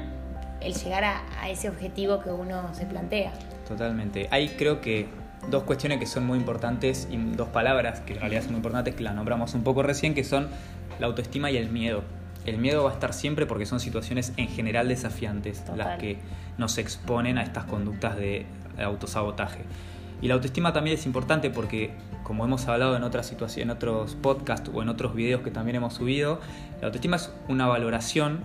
el 0.62 0.74
llegar 0.74 1.03
a, 1.05 1.22
a 1.39 1.50
ese 1.50 1.69
objetivo 1.69 2.19
que 2.22 2.31
uno 2.31 2.74
se 2.74 2.86
plantea. 2.86 3.31
Totalmente. 3.67 4.27
Hay 4.31 4.50
creo 4.50 4.81
que 4.81 5.08
dos 5.50 5.63
cuestiones 5.63 6.00
que 6.00 6.05
son 6.05 6.25
muy 6.25 6.38
importantes 6.38 7.08
y 7.10 7.17
dos 7.17 7.48
palabras 7.50 8.01
que 8.01 8.13
en 8.13 8.19
realidad 8.19 8.41
son 8.41 8.51
muy 8.51 8.58
importantes 8.58 8.96
que 8.96 9.03
las 9.03 9.15
nombramos 9.15 9.53
un 9.53 9.63
poco 9.63 9.84
recién, 9.84 10.13
que 10.13 10.24
son 10.24 10.48
la 11.00 11.08
autoestima 11.08 11.50
y 11.51 11.58
el 11.58 11.69
miedo. 11.69 12.03
El 12.46 12.58
miedo 12.58 12.84
va 12.84 12.91
a 12.91 12.93
estar 12.93 13.13
siempre 13.13 13.46
porque 13.46 13.65
son 13.65 13.79
situaciones 13.79 14.34
en 14.38 14.48
general 14.48 14.88
desafiantes 14.88 15.60
Total. 15.62 15.77
las 15.77 16.00
que 16.00 16.17
nos 16.58 16.77
exponen 16.77 17.38
a 17.38 17.43
estas 17.43 17.65
conductas 17.65 18.17
de 18.17 18.46
autosabotaje. 18.81 19.60
Y 20.22 20.27
la 20.27 20.34
autoestima 20.34 20.74
también 20.74 20.98
es 20.98 21.05
importante 21.05 21.50
porque, 21.50 21.91
como 22.24 22.43
hemos 22.43 22.67
hablado 22.67 22.96
en 22.98 23.03
otras 23.03 23.25
situaciones, 23.27 23.65
en 23.65 23.69
otros 23.72 24.15
podcasts 24.15 24.69
o 24.74 24.81
en 24.81 24.89
otros 24.89 25.15
videos 25.15 25.41
que 25.41 25.51
también 25.51 25.77
hemos 25.77 25.93
subido, 25.93 26.41
la 26.81 26.88
autoestima 26.88 27.15
es 27.17 27.31
una 27.48 27.67
valoración 27.67 28.41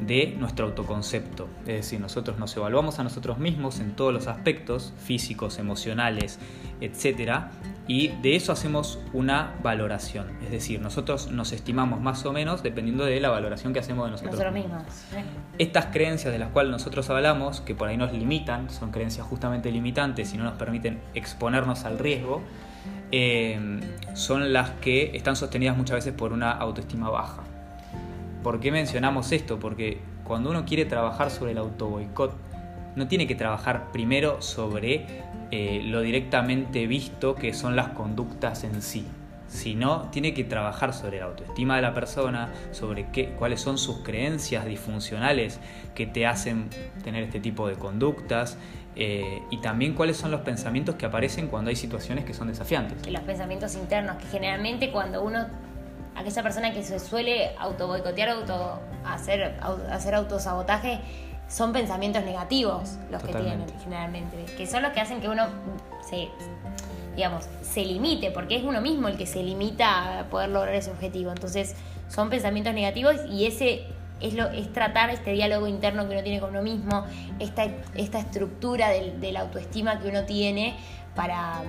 de 0.00 0.34
nuestro 0.38 0.66
autoconcepto. 0.66 1.48
Es 1.60 1.74
decir, 1.74 2.00
nosotros 2.00 2.38
nos 2.38 2.56
evaluamos 2.56 2.98
a 2.98 3.04
nosotros 3.04 3.38
mismos 3.38 3.80
en 3.80 3.92
todos 3.92 4.12
los 4.12 4.26
aspectos, 4.26 4.92
físicos, 4.98 5.58
emocionales, 5.58 6.38
etc. 6.80 7.44
Y 7.88 8.08
de 8.08 8.36
eso 8.36 8.52
hacemos 8.52 8.98
una 9.12 9.54
valoración. 9.62 10.26
Es 10.42 10.50
decir, 10.50 10.80
nosotros 10.80 11.30
nos 11.30 11.52
estimamos 11.52 12.00
más 12.00 12.26
o 12.26 12.32
menos 12.32 12.62
dependiendo 12.62 13.04
de 13.04 13.20
la 13.20 13.30
valoración 13.30 13.72
que 13.72 13.78
hacemos 13.78 14.06
de 14.06 14.10
nosotros, 14.12 14.34
Nosotros 14.34 14.54
mismos. 14.54 14.82
estas 15.58 15.86
creencias 15.86 16.32
de 16.32 16.38
las 16.38 16.50
cuales 16.50 16.72
nosotros 16.72 17.08
hablamos, 17.10 17.60
que 17.60 17.74
por 17.74 17.88
ahí 17.88 17.96
nos 17.96 18.12
limitan, 18.12 18.70
son 18.70 18.90
creencias 18.90 19.26
justamente 19.26 19.70
limitantes 19.70 20.34
y 20.34 20.36
no 20.36 20.44
nos 20.44 20.54
permiten 20.54 21.00
exponernos 21.14 21.84
al 21.84 21.98
riesgo, 21.98 22.42
eh, 23.12 23.80
son 24.14 24.52
las 24.52 24.70
que 24.70 25.16
están 25.16 25.36
sostenidas 25.36 25.76
muchas 25.76 25.96
veces 25.96 26.12
por 26.12 26.32
una 26.32 26.50
autoestima 26.50 27.08
baja. 27.08 27.42
¿Por 28.42 28.60
qué 28.60 28.70
mencionamos 28.70 29.32
esto? 29.32 29.58
Porque 29.58 29.98
cuando 30.24 30.50
uno 30.50 30.64
quiere 30.64 30.84
trabajar 30.84 31.30
sobre 31.30 31.52
el 31.52 31.58
autoboicot, 31.58 32.34
no 32.96 33.08
tiene 33.08 33.26
que 33.26 33.34
trabajar 33.34 33.92
primero 33.92 34.40
sobre 34.40 35.06
eh, 35.50 35.82
lo 35.84 36.00
directamente 36.00 36.86
visto 36.86 37.34
que 37.34 37.54
son 37.54 37.76
las 37.76 37.88
conductas 37.88 38.64
en 38.64 38.82
sí. 38.82 39.06
sino 39.48 40.08
tiene 40.10 40.34
que 40.34 40.42
trabajar 40.42 40.92
sobre 40.92 41.20
la 41.20 41.26
autoestima 41.26 41.76
de 41.76 41.82
la 41.82 41.94
persona, 41.94 42.48
sobre 42.72 43.06
qué, 43.12 43.28
cuáles 43.38 43.60
son 43.60 43.78
sus 43.78 43.98
creencias 43.98 44.66
disfuncionales 44.66 45.60
que 45.94 46.06
te 46.06 46.26
hacen 46.26 46.68
tener 47.04 47.22
este 47.22 47.38
tipo 47.38 47.68
de 47.68 47.76
conductas 47.76 48.58
eh, 48.96 49.42
y 49.50 49.58
también 49.58 49.94
cuáles 49.94 50.16
son 50.16 50.30
los 50.30 50.40
pensamientos 50.40 50.96
que 50.96 51.06
aparecen 51.06 51.48
cuando 51.48 51.68
hay 51.68 51.76
situaciones 51.76 52.24
que 52.24 52.34
son 52.34 52.48
desafiantes. 52.48 53.08
Los 53.08 53.22
pensamientos 53.22 53.76
internos, 53.76 54.16
que 54.16 54.26
generalmente 54.26 54.90
cuando 54.90 55.22
uno, 55.22 55.46
aquella 56.16 56.42
persona 56.42 56.72
que 56.72 56.82
se 56.82 56.98
suele 56.98 57.54
auto 57.58 57.86
boicotear, 57.86 58.30
auto, 58.30 58.80
hacer, 59.04 59.58
hacer 59.90 60.14
autosabotaje, 60.14 61.00
son 61.48 61.72
pensamientos 61.72 62.24
negativos 62.24 62.98
los 63.10 63.22
que 63.22 63.32
tienen 63.32 63.64
generalmente, 63.82 64.44
que 64.56 64.66
son 64.66 64.82
los 64.82 64.92
que 64.92 65.00
hacen 65.00 65.20
que 65.20 65.28
uno 65.28 65.46
se 66.08 66.28
digamos, 67.14 67.48
se 67.62 67.82
limite, 67.82 68.30
porque 68.30 68.56
es 68.56 68.62
uno 68.62 68.82
mismo 68.82 69.08
el 69.08 69.16
que 69.16 69.24
se 69.26 69.42
limita 69.42 70.20
a 70.20 70.24
poder 70.24 70.50
lograr 70.50 70.74
ese 70.74 70.90
objetivo. 70.90 71.30
Entonces, 71.30 71.74
son 72.08 72.28
pensamientos 72.28 72.74
negativos 72.74 73.16
y 73.30 73.46
ese 73.46 73.86
es, 74.20 74.34
lo, 74.34 74.48
es 74.48 74.70
tratar 74.70 75.08
este 75.08 75.32
diálogo 75.32 75.66
interno 75.66 76.06
que 76.06 76.12
uno 76.12 76.22
tiene 76.22 76.40
con 76.40 76.50
uno 76.50 76.62
mismo, 76.62 77.06
esta, 77.38 77.64
esta 77.94 78.18
estructura 78.18 78.90
de 78.90 79.32
la 79.32 79.40
autoestima 79.40 79.98
que 79.98 80.08
uno 80.08 80.24
tiene 80.24 80.76
para, 81.14 81.62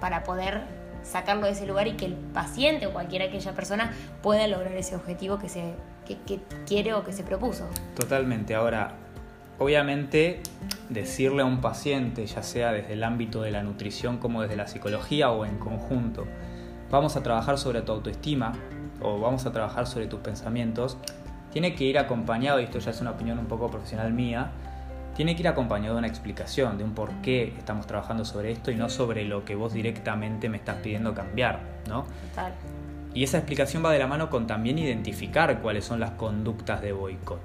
para 0.00 0.22
poder 0.22 0.79
sacarlo 1.02 1.46
de 1.46 1.52
ese 1.52 1.66
lugar 1.66 1.86
y 1.88 1.92
que 1.92 2.06
el 2.06 2.14
paciente 2.14 2.86
o 2.86 2.92
cualquiera 2.92 3.26
aquella 3.26 3.52
persona 3.52 3.92
pueda 4.22 4.46
lograr 4.46 4.72
ese 4.72 4.96
objetivo 4.96 5.38
que, 5.38 5.48
se, 5.48 5.74
que, 6.06 6.18
que 6.26 6.40
quiere 6.66 6.94
o 6.94 7.04
que 7.04 7.12
se 7.12 7.22
propuso. 7.22 7.66
Totalmente. 7.94 8.54
Ahora, 8.54 8.94
obviamente 9.58 10.40
decirle 10.88 11.42
a 11.42 11.44
un 11.44 11.60
paciente, 11.60 12.26
ya 12.26 12.42
sea 12.42 12.72
desde 12.72 12.94
el 12.94 13.04
ámbito 13.04 13.42
de 13.42 13.50
la 13.50 13.62
nutrición 13.62 14.18
como 14.18 14.42
desde 14.42 14.56
la 14.56 14.66
psicología 14.66 15.30
o 15.30 15.44
en 15.44 15.58
conjunto, 15.58 16.26
vamos 16.90 17.16
a 17.16 17.22
trabajar 17.22 17.58
sobre 17.58 17.82
tu 17.82 17.92
autoestima 17.92 18.52
o 19.00 19.18
vamos 19.20 19.46
a 19.46 19.52
trabajar 19.52 19.86
sobre 19.86 20.06
tus 20.06 20.20
pensamientos, 20.20 20.98
tiene 21.52 21.74
que 21.74 21.84
ir 21.84 21.98
acompañado, 21.98 22.60
y 22.60 22.64
esto 22.64 22.78
ya 22.78 22.90
es 22.90 23.00
una 23.00 23.12
opinión 23.12 23.38
un 23.38 23.46
poco 23.46 23.70
profesional 23.70 24.12
mía, 24.12 24.50
tiene 25.20 25.36
que 25.36 25.42
ir 25.42 25.48
acompañado 25.48 25.96
de 25.96 25.98
una 25.98 26.08
explicación, 26.08 26.78
de 26.78 26.84
un 26.84 26.94
por 26.94 27.12
qué 27.20 27.52
estamos 27.58 27.86
trabajando 27.86 28.24
sobre 28.24 28.52
esto 28.52 28.70
y 28.70 28.74
no 28.74 28.88
sobre 28.88 29.22
lo 29.26 29.44
que 29.44 29.54
vos 29.54 29.74
directamente 29.74 30.48
me 30.48 30.56
estás 30.56 30.76
pidiendo 30.76 31.12
cambiar, 31.12 31.60
¿no? 31.86 32.06
Y 33.12 33.22
esa 33.22 33.36
explicación 33.36 33.84
va 33.84 33.92
de 33.92 33.98
la 33.98 34.06
mano 34.06 34.30
con 34.30 34.46
también 34.46 34.78
identificar 34.78 35.60
cuáles 35.60 35.84
son 35.84 36.00
las 36.00 36.12
conductas 36.12 36.80
de 36.80 36.92
boicot. 36.92 37.42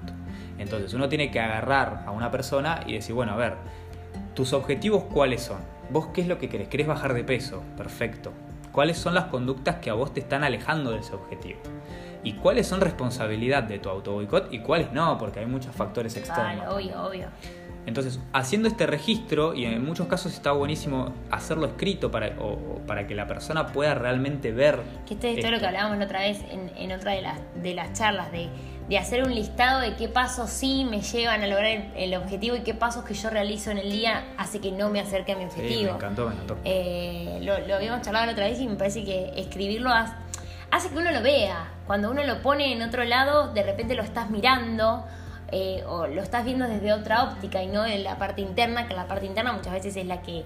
Entonces 0.56 0.94
uno 0.94 1.10
tiene 1.10 1.30
que 1.30 1.38
agarrar 1.38 2.04
a 2.06 2.12
una 2.12 2.30
persona 2.30 2.80
y 2.86 2.94
decir, 2.94 3.14
bueno, 3.14 3.32
a 3.32 3.36
ver, 3.36 3.56
tus 4.32 4.54
objetivos 4.54 5.04
cuáles 5.12 5.42
son. 5.42 5.58
¿Vos 5.90 6.06
qué 6.14 6.22
es 6.22 6.28
lo 6.28 6.38
que 6.38 6.48
querés? 6.48 6.68
¿Querés 6.68 6.86
bajar 6.86 7.12
de 7.12 7.24
peso? 7.24 7.62
Perfecto. 7.76 8.32
¿Cuáles 8.72 8.96
son 8.96 9.12
las 9.12 9.24
conductas 9.24 9.76
que 9.76 9.90
a 9.90 9.92
vos 9.92 10.14
te 10.14 10.20
están 10.20 10.44
alejando 10.44 10.92
de 10.92 11.00
ese 11.00 11.14
objetivo? 11.14 11.60
¿Y 12.24 12.32
cuáles 12.32 12.66
son 12.66 12.80
responsabilidad 12.80 13.64
de 13.64 13.78
tu 13.78 13.90
auto 13.90 14.14
boicot 14.14 14.50
y 14.50 14.60
cuáles 14.60 14.92
no? 14.92 15.16
Porque 15.18 15.40
hay 15.40 15.46
muchos 15.46 15.76
factores 15.76 16.16
externos. 16.16 16.54
Claro, 16.54 16.74
obvio, 16.74 17.02
obvio. 17.02 17.28
Entonces, 17.86 18.18
haciendo 18.32 18.66
este 18.66 18.84
registro, 18.86 19.54
y 19.54 19.64
en 19.64 19.84
muchos 19.84 20.08
casos 20.08 20.34
está 20.34 20.50
buenísimo 20.50 21.12
hacerlo 21.30 21.66
escrito 21.66 22.10
para, 22.10 22.32
para 22.84 23.06
que 23.06 23.14
la 23.14 23.28
persona 23.28 23.68
pueda 23.68 23.94
realmente 23.94 24.50
ver. 24.50 24.80
Que 25.06 25.14
esto 25.14 25.28
es 25.28 25.50
lo 25.50 25.60
que 25.60 25.66
hablábamos 25.66 25.98
la 25.98 26.04
otra 26.04 26.20
vez 26.20 26.40
en, 26.50 26.92
otra 26.92 27.12
de 27.12 27.22
las, 27.22 27.38
de 27.62 27.74
las 27.74 27.92
charlas, 27.92 28.32
de, 28.32 28.48
hacer 28.98 29.22
un 29.22 29.34
listado 29.34 29.80
de 29.80 29.94
qué 29.94 30.08
pasos 30.08 30.50
sí 30.50 30.84
me 30.84 31.00
llevan 31.00 31.42
a 31.42 31.46
lograr 31.46 31.92
el, 31.96 32.14
objetivo 32.14 32.56
y 32.56 32.60
qué 32.60 32.74
pasos 32.74 33.04
que 33.04 33.14
yo 33.14 33.30
realizo 33.30 33.70
en 33.70 33.78
el 33.78 33.90
día 33.90 34.24
hace 34.36 34.60
que 34.60 34.72
no 34.72 34.90
me 34.90 35.00
acerque 35.00 35.32
a 35.32 35.36
mi 35.36 35.44
objetivo. 35.44 35.90
me 35.90 35.96
encantó, 35.96 36.26
me 36.26 36.34
encantó. 36.34 36.56
Eh, 36.64 37.38
lo, 37.42 37.58
lo, 37.68 37.76
habíamos 37.76 38.02
charlado 38.02 38.26
la 38.26 38.32
otra 38.32 38.46
vez 38.46 38.58
y 38.58 38.66
me 38.66 38.74
parece 38.74 39.04
que 39.04 39.32
escribirlo 39.36 39.90
hace 40.70 40.88
que 40.88 40.98
uno 40.98 41.12
lo 41.12 41.22
vea. 41.22 41.72
Cuando 41.86 42.10
uno 42.10 42.24
lo 42.24 42.42
pone 42.42 42.72
en 42.72 42.82
otro 42.82 43.04
lado, 43.04 43.52
de 43.52 43.62
repente 43.62 43.94
lo 43.94 44.02
estás 44.02 44.28
mirando 44.30 45.04
eh, 45.52 45.84
o 45.86 46.06
lo 46.06 46.22
estás 46.22 46.44
viendo 46.44 46.66
desde 46.66 46.92
otra 46.92 47.24
óptica 47.24 47.62
y 47.62 47.68
no 47.68 47.86
en 47.86 48.02
la 48.02 48.18
parte 48.18 48.40
interna, 48.40 48.88
que 48.88 48.94
la 48.94 49.06
parte 49.06 49.26
interna 49.26 49.52
muchas 49.52 49.72
veces 49.72 49.96
es 49.96 50.06
la 50.06 50.22
que, 50.22 50.44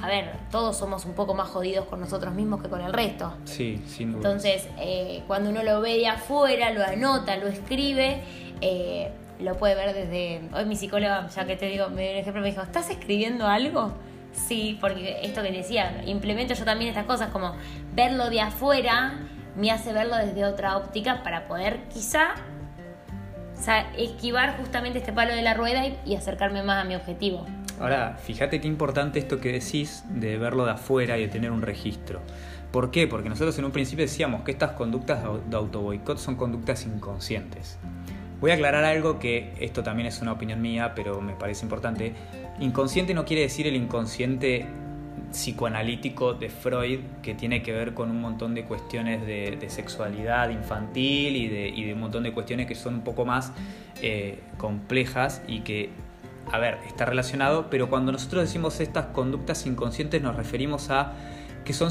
a 0.00 0.06
ver, 0.08 0.32
todos 0.50 0.76
somos 0.76 1.04
un 1.04 1.12
poco 1.12 1.34
más 1.34 1.48
jodidos 1.48 1.86
con 1.86 2.00
nosotros 2.00 2.34
mismos 2.34 2.62
que 2.62 2.68
con 2.68 2.80
el 2.80 2.92
resto. 2.92 3.34
Sí, 3.44 3.82
sin 3.86 4.12
duda. 4.12 4.28
Entonces, 4.28 4.68
eh, 4.78 5.22
cuando 5.26 5.50
uno 5.50 5.62
lo 5.62 5.80
ve 5.80 5.98
de 5.98 6.08
afuera, 6.08 6.70
lo 6.70 6.82
anota, 6.82 7.36
lo 7.36 7.48
escribe, 7.48 8.22
eh, 8.60 9.12
lo 9.40 9.56
puede 9.56 9.74
ver 9.74 9.94
desde... 9.94 10.48
Hoy 10.54 10.64
mi 10.64 10.76
psicóloga, 10.76 11.28
ya 11.28 11.44
que 11.44 11.56
te 11.56 11.66
digo, 11.66 11.88
me 11.90 12.02
dio 12.02 12.12
un 12.12 12.18
ejemplo, 12.18 12.40
me 12.40 12.48
dijo, 12.48 12.62
¿estás 12.62 12.88
escribiendo 12.88 13.46
algo? 13.46 13.92
Sí, 14.32 14.78
porque 14.80 15.20
esto 15.22 15.42
que 15.42 15.52
decía, 15.52 16.02
implemento 16.06 16.54
yo 16.54 16.64
también 16.64 16.88
estas 16.88 17.04
cosas, 17.04 17.28
como 17.28 17.54
verlo 17.94 18.30
de 18.30 18.40
afuera 18.40 19.20
me 19.56 19.70
hace 19.70 19.92
verlo 19.92 20.16
desde 20.16 20.44
otra 20.44 20.76
óptica 20.76 21.22
para 21.22 21.46
poder 21.46 21.84
quizá 21.92 22.34
esquivar 23.96 24.56
justamente 24.58 24.98
este 24.98 25.12
palo 25.12 25.34
de 25.34 25.42
la 25.42 25.54
rueda 25.54 25.82
y, 26.04 26.14
acercarme 26.14 26.62
más 26.62 26.84
a 26.84 26.88
mi 26.88 26.94
objetivo. 26.94 27.46
Ahora, 27.80 28.16
fíjate 28.22 28.60
qué 28.60 28.68
importante 28.68 29.18
esto 29.18 29.40
que 29.40 29.52
decís 29.52 30.04
de 30.08 30.38
verlo 30.38 30.64
de 30.64 30.72
afuera 30.72 31.18
y 31.18 31.22
de 31.22 31.28
tener 31.28 31.50
un 31.50 31.62
registro. 31.62 32.20
¿Por 32.70 32.90
qué? 32.90 33.06
Porque 33.06 33.28
nosotros 33.28 33.58
en 33.58 33.64
un 33.64 33.72
principio 33.72 34.04
decíamos 34.04 34.42
que 34.42 34.50
estas 34.50 34.72
conductas 34.72 35.22
de 35.48 35.56
autoboicot 35.56 36.18
son 36.18 36.36
conductas 36.36 36.86
inconscientes. 36.86 37.78
Voy 38.40 38.50
a 38.50 38.54
aclarar 38.54 38.84
algo 38.84 39.18
que 39.18 39.54
esto 39.60 39.82
también 39.82 40.06
es 40.06 40.20
una 40.20 40.32
opinión 40.32 40.60
mía, 40.60 40.92
pero 40.94 41.20
me 41.20 41.34
parece 41.34 41.64
importante. 41.64 42.14
Inconsciente 42.60 43.14
no 43.14 43.24
quiere 43.24 43.42
decir 43.42 43.66
el 43.66 43.76
inconsciente 43.76 44.66
psicoanalítico 45.34 46.34
de 46.34 46.48
Freud 46.48 47.00
que 47.22 47.34
tiene 47.34 47.62
que 47.62 47.72
ver 47.72 47.92
con 47.92 48.10
un 48.10 48.20
montón 48.20 48.54
de 48.54 48.64
cuestiones 48.64 49.26
de, 49.26 49.58
sexualidad 49.68 50.50
infantil 50.50 51.36
y 51.36 51.48
de, 51.48 51.92
un 51.92 52.00
montón 52.00 52.22
de 52.22 52.32
cuestiones 52.32 52.66
que 52.66 52.74
son 52.74 52.94
un 52.94 53.00
poco 53.02 53.24
más 53.24 53.52
eh, 54.00 54.38
complejas 54.56 55.42
y 55.48 55.60
que, 55.60 55.90
a 56.52 56.58
ver, 56.58 56.78
está 56.86 57.04
relacionado, 57.04 57.68
pero 57.68 57.90
cuando 57.90 58.12
nosotros 58.12 58.44
decimos 58.44 58.78
estas 58.80 59.06
conductas 59.06 59.66
inconscientes 59.66 60.22
nos 60.22 60.36
referimos 60.36 60.90
a 60.90 61.12
que 61.64 61.72
son 61.72 61.90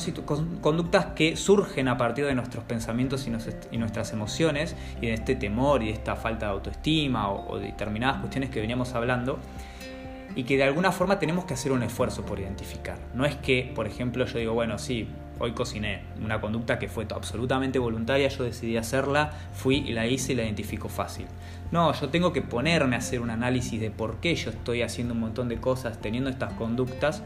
conductas 0.62 1.08
que 1.08 1.36
surgen 1.36 1.88
a 1.88 1.98
partir 1.98 2.26
de 2.26 2.36
nuestros 2.36 2.64
pensamientos 2.64 3.28
y, 3.28 3.78
nuestras 3.78 4.14
emociones 4.14 4.76
y 5.02 5.08
de 5.08 5.16
este 5.16 5.36
temor 5.36 5.82
y 5.84 5.88
de 5.88 5.94
esta 5.94 6.16
falta 6.16 6.46
de 6.46 6.52
autoestima 6.54 7.30
o, 7.30 7.54
o 7.54 7.60
de 7.60 7.68
determinadas 7.68 8.20
cuestiones 8.20 8.52
que 8.52 8.62
veníamos 8.62 8.94
hablando 8.94 9.40
y 10.36 10.44
que 10.44 10.58
de 10.58 10.64
alguna 10.64 10.92
forma 10.92 11.20
tenemos 11.20 11.46
que 11.46 11.54
hacer 11.54 11.72
un 11.72 11.84
esfuerzo 11.84 12.26
por 12.26 12.40
identificar. 12.40 12.98
No 13.14 13.26
es 13.26 13.36
que, 13.36 13.72
por 13.76 13.88
ejemplo, 13.88 14.26
yo 14.26 14.40
digo, 14.40 14.54
bueno, 14.54 14.78
sí, 14.78 15.08
hoy 15.40 15.52
cociné, 15.52 16.02
una 16.24 16.42
conducta 16.42 16.80
que 16.80 16.88
fue 16.88 17.06
absolutamente 17.14 17.80
voluntaria, 17.80 18.28
yo 18.28 18.44
decidí 18.44 18.78
hacerla, 18.78 19.32
fui 19.54 19.78
y 19.78 19.94
la 19.94 20.08
hice 20.08 20.34
y 20.34 20.36
la 20.36 20.44
identifico 20.44 20.90
fácil. 20.90 21.26
No, 21.72 21.94
yo 21.94 22.10
tengo 22.10 22.34
que 22.34 22.42
ponerme 22.42 22.96
a 22.96 23.00
hacer 23.00 23.20
un 23.20 23.30
análisis 23.30 23.80
de 23.80 23.92
por 23.92 24.18
qué 24.18 24.36
yo 24.36 24.52
estoy 24.52 24.82
haciendo 24.82 25.14
un 25.14 25.20
montón 25.20 25.50
de 25.50 25.58
cosas, 25.58 26.00
teniendo 26.00 26.30
estas 26.30 26.54
conductas 26.54 27.24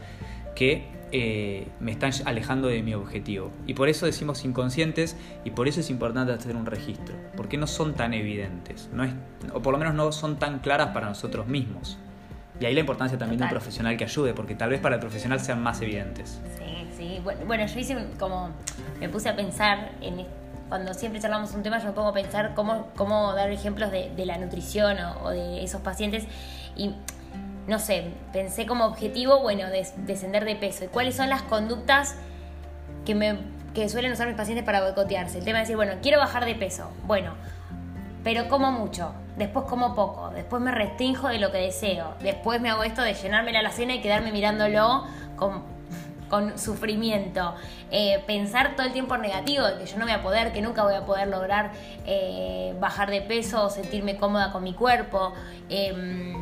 que 0.54 0.88
eh, 1.10 1.68
me 1.80 1.92
están 1.92 2.12
alejando 2.26 2.68
de 2.68 2.82
mi 2.82 2.94
objetivo. 2.94 3.50
Y 3.66 3.74
por 3.74 3.88
eso 3.88 4.06
decimos 4.06 4.44
inconscientes 4.44 5.16
y 5.44 5.50
por 5.50 5.68
eso 5.68 5.80
es 5.80 5.90
importante 5.90 6.32
hacer 6.32 6.56
un 6.56 6.66
registro, 6.66 7.14
porque 7.36 7.56
no 7.56 7.66
son 7.66 7.94
tan 7.94 8.14
evidentes, 8.14 8.90
no 8.92 9.04
es, 9.04 9.12
o 9.52 9.62
por 9.62 9.72
lo 9.72 9.78
menos 9.78 9.94
no 9.94 10.12
son 10.12 10.38
tan 10.38 10.58
claras 10.58 10.88
para 10.88 11.08
nosotros 11.08 11.46
mismos. 11.46 11.98
Y 12.60 12.66
ahí 12.66 12.74
la 12.74 12.80
importancia 12.80 13.16
también 13.16 13.38
de 13.38 13.44
un 13.44 13.50
profesional 13.50 13.96
que 13.96 14.04
ayude, 14.04 14.34
porque 14.34 14.54
tal 14.54 14.70
vez 14.70 14.80
para 14.80 14.96
el 14.96 15.00
profesional 15.00 15.38
sean 15.40 15.62
más 15.62 15.80
evidentes. 15.80 16.40
Sí, 16.58 16.88
sí. 16.96 17.22
Bueno, 17.46 17.66
yo 17.66 17.78
hice 17.78 17.96
como. 18.18 18.50
Me 18.98 19.08
puse 19.08 19.28
a 19.28 19.36
pensar 19.36 19.92
en. 20.00 20.26
Cuando 20.68 20.92
siempre 20.92 21.18
charlamos 21.20 21.54
un 21.54 21.62
tema, 21.62 21.78
yo 21.78 21.86
me 21.86 21.92
pongo 21.92 22.08
a 22.08 22.12
pensar 22.12 22.52
cómo, 22.54 22.88
cómo 22.94 23.32
dar 23.32 23.50
ejemplos 23.50 23.90
de, 23.90 24.12
la 24.26 24.36
nutrición 24.36 24.98
o, 25.22 25.30
de 25.30 25.64
esos 25.64 25.80
pacientes. 25.80 26.26
Y 26.76 26.94
no 27.66 27.78
sé, 27.78 28.10
pensé 28.34 28.66
como 28.66 28.84
objetivo, 28.84 29.40
bueno, 29.40 29.64
descender 29.70 30.44
de 30.44 30.56
peso. 30.56 30.84
¿Y 30.84 30.88
cuáles 30.88 31.14
son 31.14 31.30
las 31.30 31.40
conductas 31.42 32.16
que, 33.06 33.14
me, 33.14 33.38
que 33.72 33.88
suelen 33.88 34.12
usar 34.12 34.26
mis 34.26 34.36
pacientes 34.36 34.62
para 34.62 34.82
boicotearse? 34.82 35.38
El 35.38 35.44
tema 35.44 35.58
de 35.58 35.62
decir, 35.62 35.76
bueno, 35.76 35.94
quiero 36.02 36.18
bajar 36.18 36.44
de 36.44 36.54
peso. 36.54 36.90
Bueno, 37.06 37.32
pero 38.22 38.48
como 38.48 38.70
mucho 38.70 39.14
después 39.38 39.66
como 39.66 39.94
poco, 39.94 40.30
después 40.30 40.60
me 40.60 40.72
restringo 40.72 41.28
de 41.28 41.38
lo 41.38 41.52
que 41.52 41.58
deseo, 41.58 42.14
después 42.20 42.60
me 42.60 42.70
hago 42.70 42.82
esto 42.82 43.02
de 43.02 43.14
llenarme 43.14 43.52
la 43.52 43.60
alacena 43.60 43.94
y 43.94 44.00
quedarme 44.00 44.32
mirándolo 44.32 45.04
con, 45.36 45.62
con 46.28 46.58
sufrimiento, 46.58 47.54
eh, 47.90 48.22
pensar 48.26 48.74
todo 48.74 48.86
el 48.86 48.92
tiempo 48.92 49.16
negativo, 49.16 49.64
de 49.64 49.78
que 49.78 49.86
yo 49.86 49.96
no 49.96 50.04
voy 50.04 50.12
a 50.12 50.22
poder, 50.22 50.52
que 50.52 50.60
nunca 50.60 50.82
voy 50.82 50.94
a 50.94 51.06
poder 51.06 51.28
lograr 51.28 51.70
eh, 52.04 52.74
bajar 52.80 53.10
de 53.10 53.22
peso 53.22 53.64
o 53.64 53.70
sentirme 53.70 54.16
cómoda 54.16 54.50
con 54.50 54.64
mi 54.64 54.74
cuerpo, 54.74 55.32
em, 55.68 56.34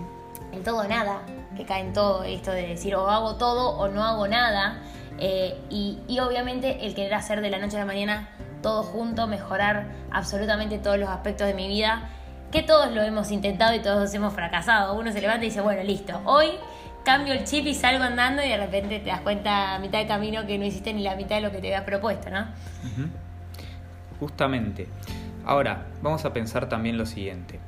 en 0.52 0.62
todo 0.64 0.78
o 0.78 0.84
nada, 0.84 1.20
que 1.54 1.64
cae 1.64 1.82
en 1.82 1.92
todo 1.92 2.24
esto 2.24 2.50
de 2.50 2.66
decir 2.66 2.96
o 2.96 3.08
hago 3.08 3.36
todo 3.36 3.76
o 3.78 3.88
no 3.88 4.02
hago 4.02 4.26
nada, 4.26 4.80
eh, 5.18 5.58
y, 5.70 5.98
y 6.08 6.18
obviamente 6.20 6.86
el 6.86 6.94
querer 6.94 7.14
hacer 7.14 7.40
de 7.42 7.50
la 7.50 7.58
noche 7.58 7.76
a 7.76 7.80
la 7.80 7.86
mañana 7.86 8.30
todo 8.62 8.82
junto, 8.82 9.26
mejorar 9.26 9.86
absolutamente 10.10 10.78
todos 10.78 10.98
los 10.98 11.08
aspectos 11.08 11.46
de 11.46 11.54
mi 11.54 11.68
vida 11.68 12.10
que 12.50 12.62
todos 12.62 12.92
lo 12.92 13.02
hemos 13.02 13.30
intentado 13.30 13.74
y 13.74 13.80
todos 13.80 14.12
hemos 14.14 14.32
fracasado. 14.34 14.94
Uno 14.94 15.12
se 15.12 15.20
levanta 15.20 15.44
y 15.44 15.48
dice, 15.48 15.60
bueno, 15.60 15.82
listo, 15.82 16.20
hoy 16.24 16.50
cambio 17.04 17.34
el 17.34 17.44
chip 17.44 17.66
y 17.66 17.74
salgo 17.74 18.02
andando 18.02 18.44
y 18.44 18.48
de 18.48 18.56
repente 18.56 18.98
te 18.98 19.10
das 19.10 19.20
cuenta 19.20 19.76
a 19.76 19.78
mitad 19.78 19.98
de 19.98 20.06
camino 20.06 20.46
que 20.46 20.58
no 20.58 20.64
hiciste 20.64 20.92
ni 20.92 21.02
la 21.02 21.14
mitad 21.14 21.36
de 21.36 21.42
lo 21.42 21.50
que 21.50 21.58
te 21.58 21.68
habías 21.68 21.84
propuesto, 21.84 22.30
¿no? 22.30 22.46
Justamente. 24.18 24.88
Ahora, 25.44 25.86
vamos 26.02 26.24
a 26.24 26.32
pensar 26.32 26.68
también 26.68 26.98
lo 26.98 27.06
siguiente. 27.06 27.60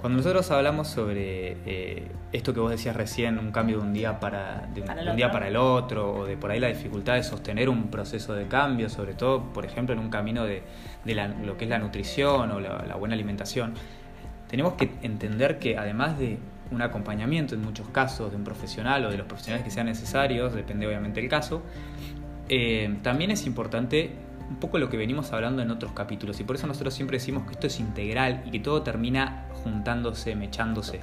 Cuando 0.00 0.16
nosotros 0.16 0.50
hablamos 0.50 0.88
sobre 0.88 1.58
eh, 1.66 2.10
esto 2.32 2.54
que 2.54 2.60
vos 2.60 2.70
decías 2.70 2.96
recién, 2.96 3.38
un 3.38 3.52
cambio 3.52 3.76
de 3.76 3.82
un 3.82 3.92
día 3.92 4.18
para, 4.18 4.66
de 4.72 4.80
un, 4.80 5.16
día 5.16 5.30
para 5.30 5.48
el 5.48 5.56
otro, 5.56 6.14
o 6.14 6.24
de 6.24 6.38
por 6.38 6.50
ahí 6.50 6.58
la 6.58 6.68
dificultad 6.68 7.16
de 7.16 7.22
sostener 7.22 7.68
un 7.68 7.88
proceso 7.90 8.32
de 8.32 8.46
cambio, 8.46 8.88
sobre 8.88 9.12
todo, 9.12 9.52
por 9.52 9.66
ejemplo, 9.66 9.92
en 9.94 9.98
un 9.98 10.08
camino 10.08 10.46
de, 10.46 10.62
lo 11.44 11.58
que 11.58 11.64
es 11.64 11.70
la 11.70 11.78
nutrición 11.78 12.50
o 12.50 12.60
la, 12.60 12.96
buena 12.96 13.14
alimentación, 13.14 13.74
tenemos 14.50 14.74
que 14.74 14.90
entender 15.02 15.60
que 15.60 15.78
además 15.78 16.18
de 16.18 16.38
un 16.72 16.82
acompañamiento 16.82 17.54
en 17.54 17.62
muchos 17.62 17.88
casos 17.88 18.30
de 18.32 18.36
un 18.36 18.42
profesional 18.42 19.04
o 19.04 19.10
de 19.10 19.16
los 19.16 19.26
profesionales 19.26 19.64
que 19.64 19.70
sean 19.70 19.86
necesarios, 19.86 20.52
depende 20.54 20.86
obviamente 20.88 21.20
del 21.20 21.30
caso, 21.30 21.62
eh, 22.48 22.98
también 23.02 23.30
es 23.30 23.46
importante 23.46 24.10
un 24.48 24.56
poco 24.56 24.78
lo 24.78 24.90
que 24.90 24.96
venimos 24.96 25.32
hablando 25.32 25.62
en 25.62 25.70
otros 25.70 25.92
capítulos 25.92 26.40
y 26.40 26.44
por 26.44 26.56
eso 26.56 26.66
nosotros 26.66 26.92
siempre 26.92 27.18
decimos 27.18 27.44
que 27.44 27.52
esto 27.52 27.68
es 27.68 27.78
integral 27.78 28.42
y 28.44 28.50
que 28.50 28.58
todo 28.58 28.82
termina 28.82 29.46
juntándose, 29.62 30.34
mechándose. 30.34 31.00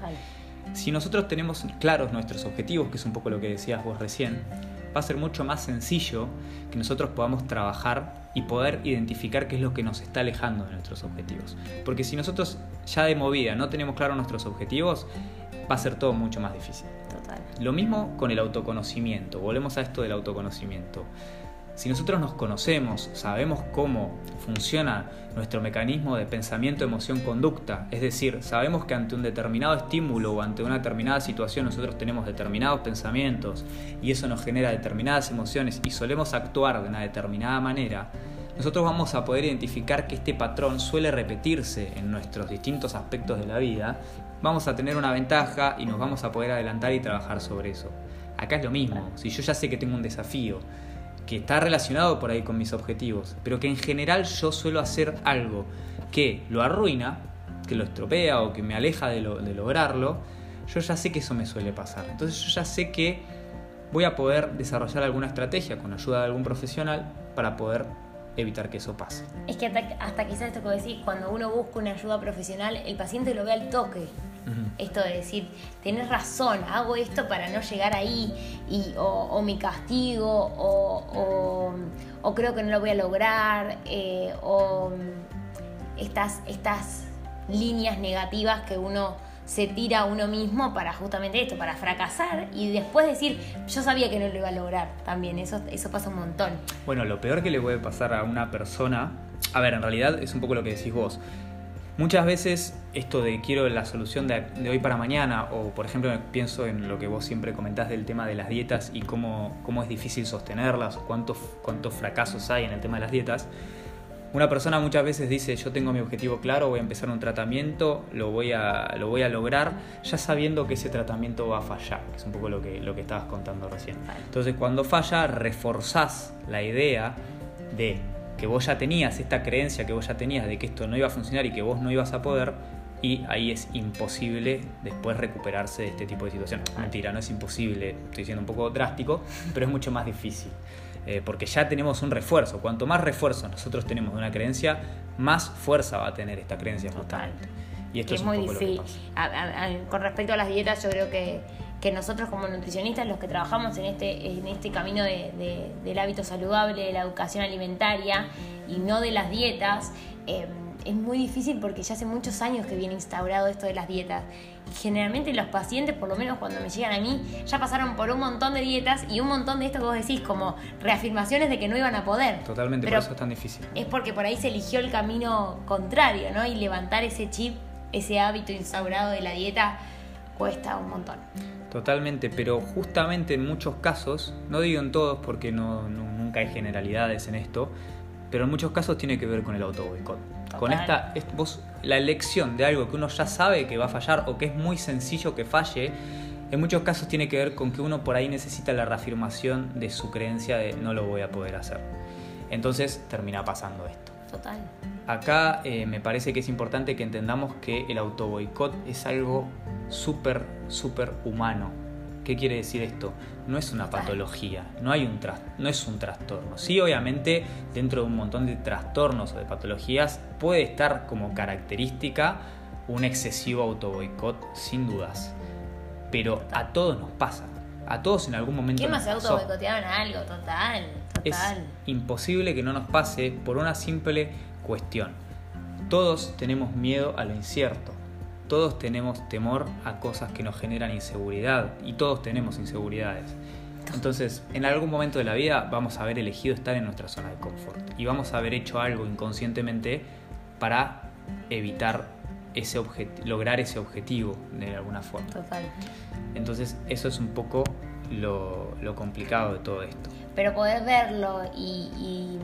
Si 0.73 0.91
nosotros 0.91 1.29
tenemos 1.29 1.65
claros 1.79 2.11
nuestros 2.11 2.43
objetivos, 2.43 2.89
que 2.89 2.97
es 2.97 3.05
un 3.05 3.13
poco 3.13 3.29
lo 3.29 3.39
que 3.39 3.47
decías 3.47 3.81
vos 3.81 3.97
recién, 3.97 4.41
va 4.93 4.99
a 4.99 5.03
ser 5.03 5.15
mucho 5.15 5.45
más 5.45 5.63
sencillo 5.63 6.27
que 6.69 6.77
nosotros 6.77 7.11
podamos 7.11 7.47
trabajar 7.47 8.26
y 8.37 8.43
poder 8.43 8.81
identificar 8.83 9.47
qué 9.47 9.55
es 9.55 9.63
lo 9.63 9.73
que 9.73 9.81
nos 9.81 10.01
está 10.01 10.19
alejando 10.19 10.63
de 10.65 10.73
nuestros 10.73 11.03
objetivos. 11.03 11.57
Porque 11.83 12.03
si 12.03 12.15
nosotros 12.15 12.59
ya 12.85 13.03
de 13.05 13.15
movida 13.15 13.55
no 13.55 13.67
tenemos 13.69 13.95
claros 13.95 14.15
nuestros 14.15 14.45
objetivos, 14.45 15.07
va 15.69 15.73
a 15.73 15.77
ser 15.79 15.95
todo 15.95 16.13
mucho 16.13 16.39
más 16.39 16.53
difícil. 16.53 16.85
Total. 17.09 17.41
Lo 17.59 17.73
mismo 17.73 18.15
con 18.15 18.29
el 18.29 18.37
autoconocimiento. 18.37 19.39
Volvemos 19.39 19.79
a 19.79 19.81
esto 19.81 20.03
del 20.03 20.11
autoconocimiento. 20.11 21.03
Si 21.77 21.89
nosotros 21.89 22.19
nos 22.19 22.33
conocemos, 22.33 23.07
sabemos 23.13 23.59
cómo 23.71 24.17
funciona 24.43 25.11
nuestro 25.35 25.61
mecanismo 25.61 26.17
de 26.17 26.25
pensamiento, 26.25 26.83
emoción, 26.83 27.19
conducta, 27.19 27.87
es 27.91 28.01
decir, 28.01 28.39
sabemos 28.41 28.85
que 28.85 28.95
ante 28.95 29.13
un 29.13 29.21
determinado 29.21 29.75
estímulo 29.75 30.33
o 30.33 30.41
ante 30.41 30.63
una 30.63 30.79
determinada 30.79 31.21
situación 31.21 31.65
nosotros 31.65 31.95
tenemos 31.95 32.25
determinados 32.25 32.79
pensamientos 32.79 33.63
y 34.01 34.09
eso 34.09 34.27
nos 34.27 34.43
genera 34.43 34.71
determinadas 34.71 35.29
emociones 35.29 35.79
y 35.85 35.91
solemos 35.91 36.33
actuar 36.33 36.81
de 36.81 36.89
una 36.89 37.01
determinada 37.01 37.61
manera, 37.61 38.09
nosotros 38.57 38.83
vamos 38.83 39.13
a 39.13 39.23
poder 39.23 39.45
identificar 39.45 40.07
que 40.07 40.15
este 40.15 40.33
patrón 40.33 40.79
suele 40.79 41.11
repetirse 41.11 41.93
en 41.95 42.09
nuestros 42.09 42.49
distintos 42.49 42.95
aspectos 42.95 43.37
de 43.37 43.45
la 43.45 43.59
vida, 43.59 43.99
vamos 44.41 44.67
a 44.67 44.75
tener 44.75 44.97
una 44.97 45.11
ventaja 45.11 45.75
y 45.77 45.85
nos 45.85 45.99
vamos 45.99 46.23
a 46.23 46.31
poder 46.31 46.53
adelantar 46.53 46.91
y 46.93 47.01
trabajar 47.01 47.39
sobre 47.39 47.69
eso. 47.69 47.91
Acá 48.35 48.55
es 48.55 48.63
lo 48.63 48.71
mismo, 48.71 49.11
si 49.13 49.29
yo 49.29 49.43
ya 49.43 49.53
sé 49.53 49.69
que 49.69 49.77
tengo 49.77 49.95
un 49.95 50.01
desafío, 50.01 50.59
que 51.27 51.35
está 51.35 51.59
relacionado 51.59 52.19
por 52.19 52.31
ahí 52.31 52.41
con 52.41 52.57
mis 52.57 52.73
objetivos, 52.73 53.35
pero 53.43 53.59
que 53.59 53.67
en 53.67 53.77
general 53.77 54.23
yo 54.23 54.51
suelo 54.51 54.79
hacer 54.79 55.15
algo 55.23 55.65
que 56.11 56.41
lo 56.49 56.63
arruina, 56.63 57.19
que 57.67 57.75
lo 57.75 57.83
estropea 57.83 58.41
o 58.41 58.53
que 58.53 58.63
me 58.63 58.73
aleja 58.73 59.07
de, 59.09 59.21
de 59.21 59.53
lograrlo, 59.53 60.17
yo 60.73 60.79
ya 60.79 60.97
sé 60.97 61.11
que 61.11 61.19
eso 61.19 61.35
me 61.35 61.45
suele 61.45 61.73
pasar. 61.73 62.05
Entonces 62.09 62.39
yo 62.41 62.49
ya 62.49 62.65
sé 62.65 62.91
que 62.91 63.21
voy 63.91 64.03
a 64.03 64.15
poder 64.15 64.53
desarrollar 64.53 65.03
alguna 65.03 65.27
estrategia 65.27 65.77
con 65.77 65.93
ayuda 65.93 66.19
de 66.19 66.25
algún 66.25 66.43
profesional 66.43 67.11
para 67.35 67.55
poder 67.55 67.85
evitar 68.35 68.69
que 68.69 68.77
eso 68.77 68.95
pase. 68.95 69.25
Es 69.47 69.57
que 69.57 69.67
hasta, 69.67 70.27
quizás 70.27 70.43
esto 70.43 70.61
que 70.61 70.69
decís, 70.69 70.97
cuando 71.03 71.29
uno 71.29 71.49
busca 71.49 71.79
una 71.79 71.91
ayuda 71.91 72.19
profesional, 72.19 72.77
el 72.77 72.95
paciente 72.95 73.33
lo 73.33 73.43
ve 73.43 73.53
al 73.53 73.69
toque. 73.69 74.07
Esto 74.77 75.01
de 75.01 75.17
decir, 75.17 75.47
tenés 75.83 76.07
razón, 76.09 76.59
hago 76.69 76.95
esto 76.95 77.27
para 77.27 77.49
no 77.49 77.61
llegar 77.61 77.95
ahí, 77.95 78.33
y, 78.69 78.93
o, 78.97 79.41
mi 79.41 79.57
castigo, 79.57 80.51
o, 80.57 81.73
o, 82.21 82.35
creo 82.35 82.55
que 82.55 82.63
no 82.63 82.71
lo 82.71 82.79
voy 82.79 82.91
a 82.91 82.95
lograr, 82.95 83.77
eh, 83.85 84.33
o 84.41 84.91
estas, 85.97 86.41
estas 86.47 87.03
líneas 87.49 87.97
negativas 87.97 88.61
que 88.61 88.77
uno 88.77 89.15
se 89.47 89.65
tira 89.65 89.99
a 89.99 90.05
uno 90.05 90.27
mismo 90.27 90.73
para 90.73 90.93
justamente 90.93 91.41
esto, 91.41 91.57
para 91.57 91.75
fracasar 91.75 92.49
y 92.53 92.71
después 92.73 93.07
decir, 93.07 93.39
yo 93.67 93.81
sabía 93.81 94.09
que 94.09 94.19
no 94.19 94.27
lo 94.27 94.35
iba 94.35 94.49
a 94.49 94.51
lograr 94.51 94.89
también, 95.05 95.39
eso, 95.39 95.61
eso 95.71 95.89
pasa 95.89 96.09
un 96.09 96.15
montón. 96.15 96.51
Bueno, 96.85 97.05
lo 97.05 97.21
peor 97.21 97.41
que 97.41 97.49
le 97.49 97.61
puede 97.61 97.79
pasar 97.79 98.13
a 98.13 98.23
una 98.23 98.51
persona, 98.51 99.13
a 99.53 99.61
ver, 99.61 99.73
en 99.73 99.81
realidad 99.81 100.21
es 100.21 100.35
un 100.35 100.41
poco 100.41 100.53
lo 100.53 100.63
que 100.63 100.75
decís 100.75 100.93
vos. 100.93 101.19
Muchas 101.97 102.27
veces 102.27 102.77
esto 102.93 103.23
de 103.23 103.41
quiero 103.41 103.67
la 103.69 103.83
solución 103.83 104.27
de, 104.27 104.69
hoy 104.69 104.77
para 104.77 104.97
mañana, 104.97 105.45
o 105.51 105.71
por 105.71 105.87
ejemplo 105.87 106.11
pienso 106.31 106.67
en 106.67 106.87
lo 106.87 106.99
que 106.99 107.07
vos 107.07 107.25
siempre 107.25 107.53
comentás 107.53 107.89
del 107.89 108.05
tema 108.05 108.27
de 108.27 108.35
las 108.35 108.49
dietas 108.49 108.91
y 108.93 109.01
cómo, 109.01 109.59
cómo 109.63 109.81
es 109.81 109.89
difícil 109.89 110.27
sostenerlas, 110.27 110.97
o 110.97 111.07
cuántos, 111.07 111.37
cuántos 111.63 111.95
fracasos 111.95 112.51
hay 112.51 112.65
en 112.65 112.71
el 112.71 112.81
tema 112.81 112.97
de 112.97 113.01
las 113.01 113.11
dietas, 113.11 113.47
una 114.33 114.49
persona 114.49 114.79
muchas 114.79 115.03
veces 115.03 115.29
dice, 115.29 115.55
yo 115.55 115.71
tengo 115.71 115.93
mi 115.93 115.99
objetivo 115.99 116.39
claro, 116.39 116.69
voy 116.69 116.79
a 116.79 116.81
empezar 116.83 117.09
un 117.09 117.19
tratamiento, 117.19 118.05
lo 118.13 118.29
voy 118.29 118.51
a, 118.51 118.95
lo 118.99 119.07
voy 119.07 119.23
a 119.23 119.29
lograr, 119.29 119.71
ya 120.03 120.17
sabiendo 120.17 120.67
que 120.67 120.73
ese 120.73 120.89
tratamiento 120.89 121.47
va 121.47 121.59
a 121.59 121.61
fallar, 121.61 122.01
que 122.11 122.17
es 122.17 122.25
un 122.25 122.33
poco 122.33 122.49
lo 122.49 122.61
que, 122.61 122.79
lo 122.79 122.93
que 122.93 123.01
estabas 123.01 123.23
contando 123.25 123.69
recién. 123.69 123.95
Entonces 124.25 124.53
cuando 124.59 124.83
falla, 124.83 125.27
reforzás 125.27 126.33
la 126.49 126.61
idea 126.61 127.15
de 127.75 127.99
que 128.37 128.47
vos 128.47 128.65
ya 128.65 128.77
tenías 128.77 129.19
esta 129.19 129.43
creencia 129.43 129.85
que 129.85 129.93
vos 129.93 130.07
ya 130.07 130.15
tenías 130.15 130.47
de 130.47 130.57
que 130.57 130.67
esto 130.67 130.87
no 130.87 130.95
iba 130.95 131.07
a 131.07 131.09
funcionar 131.09 131.45
y 131.45 131.51
que 131.51 131.61
vos 131.61 131.81
no 131.81 131.91
ibas 131.91 132.13
a 132.13 132.21
poder, 132.21 132.53
y 133.01 133.23
ahí 133.27 133.51
es 133.51 133.67
imposible 133.73 134.61
después 134.83 135.17
recuperarse 135.17 135.83
de 135.83 135.87
este 135.89 136.05
tipo 136.05 136.25
de 136.25 136.31
situación. 136.31 136.61
Mentira, 136.79 137.11
no 137.11 137.19
es 137.19 137.29
imposible, 137.29 137.95
estoy 138.09 138.25
siendo 138.25 138.41
un 138.41 138.47
poco 138.47 138.69
drástico, 138.69 139.21
pero 139.53 139.65
es 139.65 139.71
mucho 139.71 139.91
más 139.91 140.05
difícil. 140.05 140.51
Eh, 141.05 141.21
porque 141.23 141.45
ya 141.45 141.69
tenemos 141.69 142.01
un 142.01 142.11
refuerzo. 142.11 142.59
Cuanto 142.59 142.85
más 142.85 143.01
refuerzo 143.01 143.47
nosotros 143.47 143.85
tenemos 143.85 144.13
de 144.13 144.17
una 144.17 144.31
creencia, 144.31 144.79
más 145.17 145.49
fuerza 145.49 145.97
va 145.97 146.07
a 146.07 146.13
tener 146.13 146.39
esta 146.39 146.57
creencia 146.57 146.89
totalmente. 146.89 147.47
Y 147.93 148.01
esto 148.01 148.15
es, 148.15 148.23
muy 148.23 148.39
difícil. 148.39 148.81
con 149.89 150.01
respecto 150.01 150.33
a 150.33 150.37
las 150.37 150.49
dietas, 150.49 150.83
yo 150.83 150.89
creo 150.89 151.09
que, 151.09 151.39
que, 151.87 151.91
nosotros 151.93 152.29
como 152.29 152.47
nutricionistas, 152.47 153.07
los 153.07 153.17
que 153.17 153.27
trabajamos 153.27 153.77
en 153.77 153.85
este, 153.85 154.31
en 154.31 154.47
este 154.47 154.71
camino 154.71 155.03
de, 155.03 155.71
del 155.83 155.99
hábito 155.99 156.23
saludable, 156.23 156.85
de 156.85 156.93
la 156.93 157.01
educación 157.01 157.43
alimentaria 157.43 158.27
y 158.67 158.77
no 158.77 158.99
de 159.01 159.11
las 159.11 159.29
dietas, 159.29 159.91
eh, 160.27 160.47
es 160.85 160.95
muy 160.95 161.17
difícil 161.17 161.59
porque 161.59 161.83
ya 161.83 161.95
hace 161.95 162.05
muchos 162.05 162.41
años 162.41 162.65
que 162.65 162.75
viene 162.75 162.93
instaurado 162.93 163.47
esto 163.47 163.65
de 163.65 163.73
las 163.73 163.87
dietas. 163.87 164.23
generalmente 164.81 165.33
los 165.33 165.47
pacientes, 165.47 165.95
por 165.95 166.07
lo 166.09 166.15
menos 166.15 166.37
cuando 166.39 166.59
me 166.61 166.69
llegan 166.69 166.93
a 166.93 166.99
mí, 166.99 167.21
ya 167.45 167.59
pasaron 167.59 167.95
por 167.95 168.09
un 168.09 168.19
montón 168.19 168.53
de 168.53 168.61
dietas 168.61 169.05
y 169.09 169.19
un 169.19 169.27
montón 169.27 169.59
de 169.59 169.67
esto 169.67 169.79
que 169.79 169.85
vos 169.85 169.95
decís, 169.95 170.21
como 170.21 170.55
reafirmaciones 170.81 171.49
de 171.49 171.59
que 171.59 171.67
no 171.67 171.77
iban 171.77 171.95
a 171.95 172.03
poder. 172.03 172.43
Totalmente, 172.43 172.85
Pero 172.85 172.97
por 172.97 173.03
eso 173.03 173.13
es 173.13 173.19
tan 173.19 173.29
difícil. 173.29 173.65
Es 173.75 173.85
porque 173.85 174.13
por 174.13 174.25
ahí 174.25 174.37
se 174.37 174.49
eligió 174.49 174.79
el 174.79 174.91
camino 174.91 175.59
contrario, 175.65 176.29
¿no? 176.33 176.45
Y 176.45 176.55
levantar 176.55 177.03
ese 177.03 177.29
chip, 177.29 177.55
ese 177.91 178.19
hábito 178.19 178.51
instaurado 178.51 179.11
de 179.11 179.21
la 179.21 179.31
dieta, 179.31 179.79
cuesta 180.37 180.77
un 180.77 180.89
montón. 180.89 181.17
Totalmente, 181.71 182.29
pero 182.29 182.61
justamente 182.61 183.33
en 183.33 183.45
muchos 183.45 183.75
casos, 183.81 184.33
no 184.49 184.61
digo 184.61 184.81
en 184.81 184.91
todos 184.91 185.19
porque 185.25 185.51
no, 185.51 185.87
nunca 185.89 186.39
hay 186.39 186.47
generalidades 186.47 187.27
en 187.27 187.35
esto, 187.35 187.69
pero 188.31 188.45
en 188.45 188.49
muchos 188.49 188.71
casos 188.71 188.97
tiene 188.97 189.19
que 189.19 189.25
ver 189.25 189.43
con 189.43 189.55
el 189.55 189.63
auto 189.63 189.85
boicot. 189.85 190.17
Con 190.59 190.71
esta, 190.71 191.13
vos, 191.35 191.61
la 191.83 191.97
elección 191.97 192.55
de 192.55 192.65
algo 192.65 192.89
que 192.89 192.95
uno 192.95 193.09
ya 193.09 193.27
sabe 193.27 193.67
que 193.67 193.77
va 193.77 193.85
a 193.85 193.89
fallar 193.89 194.23
o 194.27 194.37
que 194.37 194.45
es 194.45 194.55
muy 194.55 194.77
sencillo 194.77 195.35
que 195.35 195.43
falle, 195.43 195.91
en 196.49 196.59
muchos 196.59 196.83
casos 196.83 197.09
tiene 197.09 197.27
que 197.27 197.37
ver 197.37 197.55
con 197.55 197.73
que 197.73 197.81
uno 197.81 198.03
por 198.03 198.15
ahí 198.15 198.29
necesita 198.29 198.71
la 198.71 198.85
reafirmación 198.85 199.77
de 199.77 199.89
su 199.89 200.09
creencia 200.09 200.57
de 200.57 200.73
no 200.73 200.93
lo 200.93 201.05
voy 201.05 201.21
a 201.21 201.29
poder 201.29 201.55
hacer. 201.55 201.79
Entonces 202.49 203.03
termina 203.09 203.43
pasando 203.43 203.85
esto. 203.87 204.13
Total. 204.31 204.57
Acá 205.07 205.61
eh, 205.63 205.85
me 205.85 206.01
parece 206.01 206.33
que 206.33 206.41
es 206.41 206.49
importante 206.49 206.95
que 206.95 207.03
entendamos 207.03 207.55
que 207.55 207.85
el 207.89 207.97
auto 207.97 208.27
boicot 208.27 208.73
es 208.87 209.05
algo 209.05 209.47
súper, 209.89 210.45
súper 210.67 211.13
humano 211.23 211.87
¿Qué 212.27 212.35
quiere 212.35 212.55
decir 212.55 212.81
esto? 212.81 213.13
No 213.47 213.57
es 213.57 213.71
una 213.71 213.89
patología, 213.89 214.65
no, 214.81 214.91
hay 214.91 215.05
un 215.05 215.17
no 215.59 215.69
es 215.69 215.87
un 215.87 215.97
trastorno. 215.97 216.57
Sí, 216.57 216.77
obviamente, 216.81 217.45
dentro 217.73 218.01
de 218.01 218.07
un 218.07 218.17
montón 218.17 218.45
de 218.45 218.57
trastornos 218.57 219.31
o 219.31 219.37
de 219.37 219.45
patologías 219.45 220.19
puede 220.37 220.61
estar 220.61 221.05
como 221.05 221.33
característica 221.33 222.39
un 222.89 223.05
excesivo 223.05 223.63
autoboicot, 223.63 224.53
sin 224.53 224.87
dudas. 224.87 225.33
Pero 226.11 226.43
a 226.51 226.73
todos 226.73 226.99
nos 226.99 227.11
pasa. 227.11 227.45
A 227.87 228.01
todos 228.01 228.27
en 228.27 228.35
algún 228.35 228.57
momento. 228.57 228.81
¿Quién 228.81 228.91
más 228.91 229.05
se 229.05 229.11
autoboicotearon 229.11 229.85
algo? 229.85 230.19
Total, 230.23 230.85
total. 231.13 231.23
Es 231.23 231.37
imposible 231.85 232.53
que 232.53 232.61
no 232.61 232.73
nos 232.73 232.89
pase 232.89 233.31
por 233.45 233.55
una 233.55 233.73
simple 233.73 234.31
cuestión. 234.67 235.13
Todos 235.89 236.35
tenemos 236.37 236.75
miedo 236.75 237.15
a 237.17 237.25
lo 237.25 237.33
incierto. 237.33 237.93
Todos 238.47 238.77
tenemos 238.77 239.27
temor 239.29 239.65
a 239.83 239.99
cosas 239.99 240.31
que 240.31 240.43
nos 240.43 240.55
generan 240.55 240.93
inseguridad 240.93 241.73
y 241.83 241.93
todos 241.93 242.21
tenemos 242.21 242.59
inseguridades. 242.59 243.35
Entonces, 243.93 244.43
en 244.53 244.65
algún 244.65 244.89
momento 244.89 245.17
de 245.17 245.25
la 245.25 245.33
vida 245.33 245.69
vamos 245.71 245.97
a 245.97 246.03
haber 246.03 246.19
elegido 246.19 246.53
estar 246.53 246.75
en 246.75 246.85
nuestra 246.85 247.07
zona 247.07 247.29
de 247.29 247.35
confort 247.37 247.79
y 247.97 248.05
vamos 248.05 248.33
a 248.33 248.37
haber 248.37 248.53
hecho 248.53 248.79
algo 248.79 249.05
inconscientemente 249.05 250.01
para 250.59 251.09
evitar 251.49 252.05
ese 252.53 252.81
lograr 253.25 253.59
ese 253.59 253.79
objetivo 253.79 254.35
de 254.53 254.75
alguna 254.75 255.01
forma. 255.01 255.27
Total. 255.27 255.63
Entonces 256.35 256.77
eso 256.89 257.07
es 257.07 257.19
un 257.19 257.29
poco 257.29 257.63
lo, 258.11 258.95
complicado 258.95 259.53
de 259.53 259.59
todo 259.59 259.83
esto. 259.83 260.09
Pero 260.35 260.53
poder 260.53 260.83
verlo 260.83 261.41
y, 261.55 262.37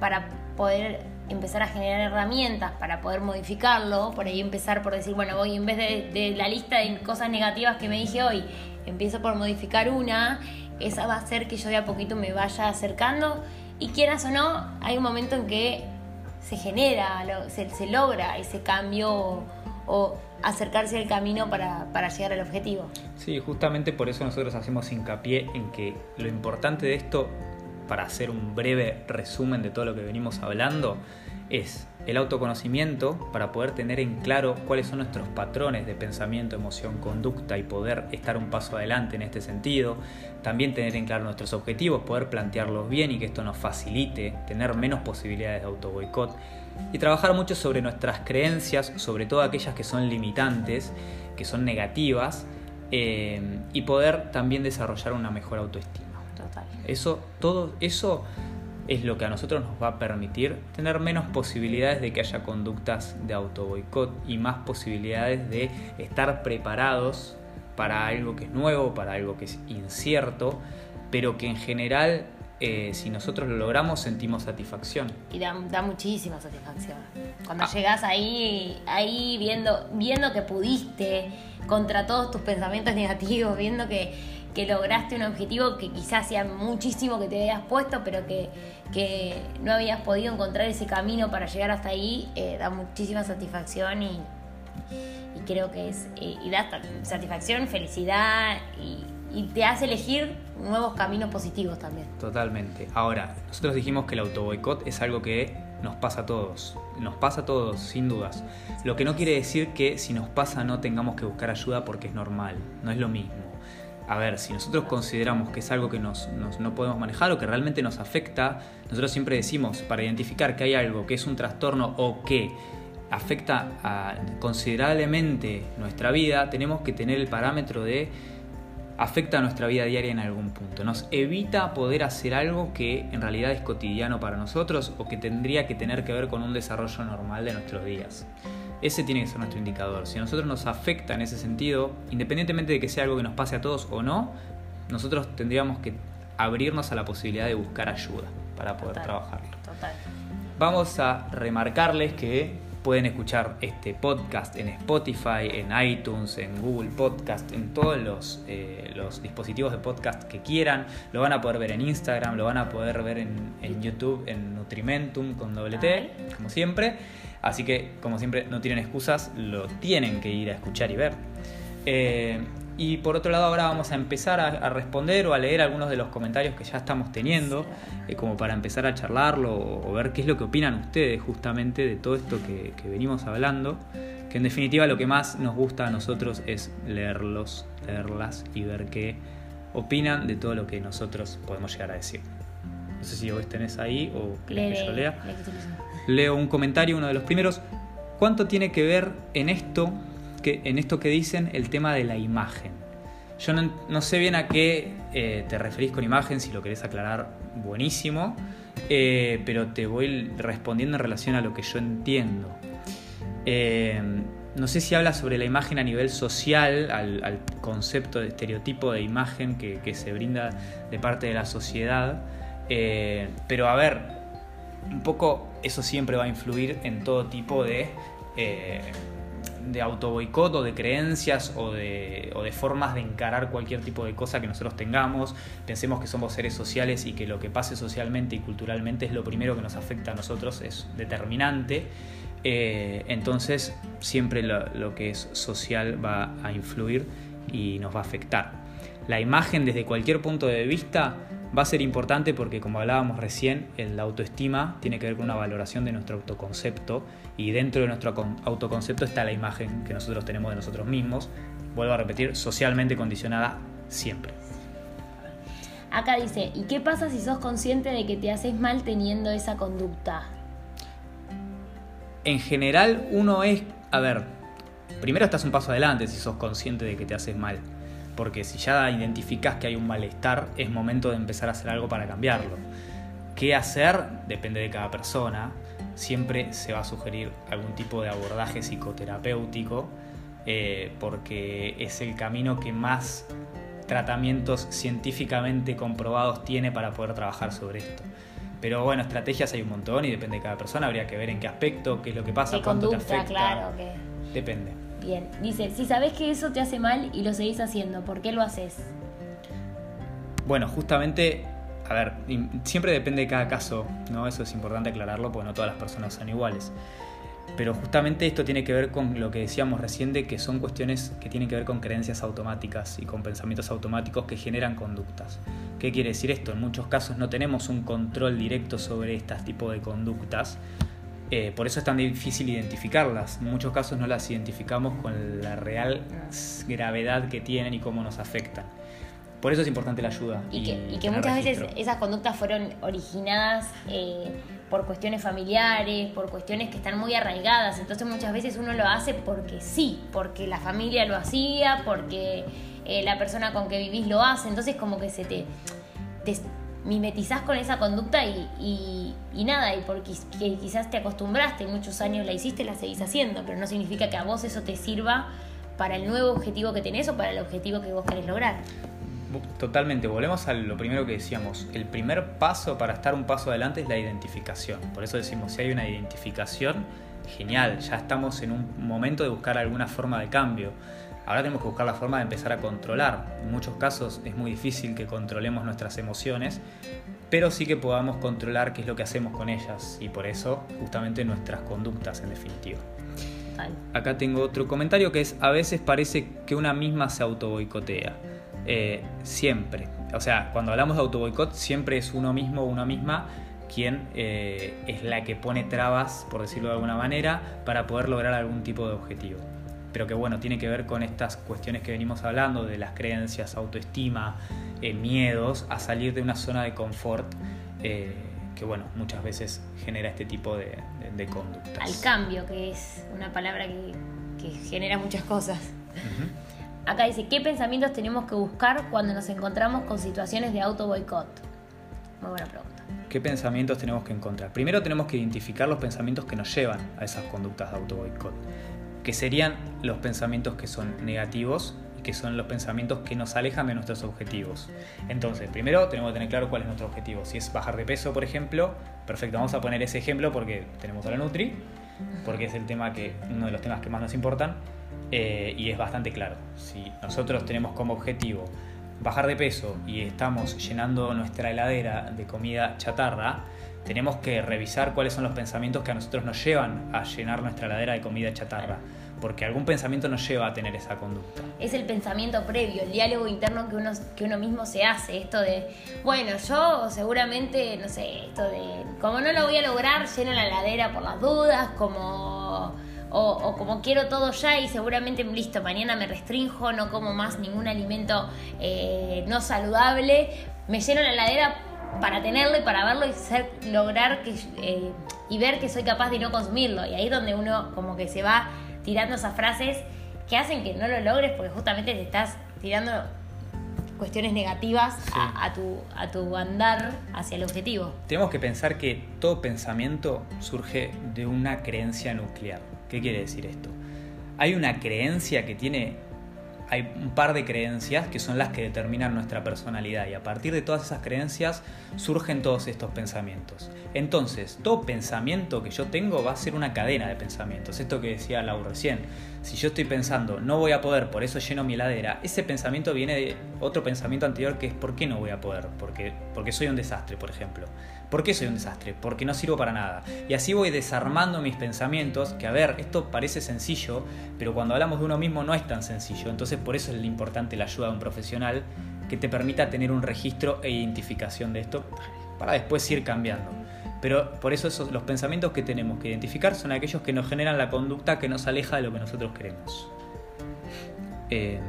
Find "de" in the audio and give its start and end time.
5.76-6.34, 6.78-6.98, 11.68-11.76, 26.86-26.96, 29.60-29.68, 35.84-35.94, 45.60-45.66, 62.00-62.12, 63.26-63.34, 65.50-65.70, 127.84-128.08, 137.44-137.52, 142.72-142.80, 147.46-147.54, 159.72-159.78, 175.90-175.96, 181.86-181.96, 190.26-190.36, 197.06-197.14, 201.94-202.04, 218.20-218.28, 218.92-219.00, 220.90-220.98, 221.26-221.34, 227.64-227.88, 229.66-229.82, 230.62-230.74, 231.72-232.32, 232.42-232.52, 232.94-233.00, 234.04-234.14, 250.46-250.64, 255.84-255.92, 257.82-257.88, 260.50-260.56, 267.90-268.06, 276.86-276.96, 281.10-281.16, 284.60-284.70, 288.02-288.08, 300.36-300.42, 313.22-313.28, 320.12-320.26, 329.70-329.80, 379.22-379.30, 380.20-380.28, 382.18-382.24, 400.96-401.02, 406.68-406.74, 408.86-408.94, 412.64-412.78, 416.14-416.22, 416.62-416.74, 420.56-420.78, 430.52-430.60, 437.72-437.78, 443.66-443.74, 447.76-447.84, 453.46-453.52, 459.26-459.36, 462.16-462.24, 467.94-468.00, 475.40-475.68, 478.42-478.82, 496.10-496.18, 511.14-511.24, 517.34-517.44, 520.54-520.62, 527.08-527.14, 533.16-533.36, 544.98-545.06, 547.86-547.94, 551.54-551.60, 558.76-558.82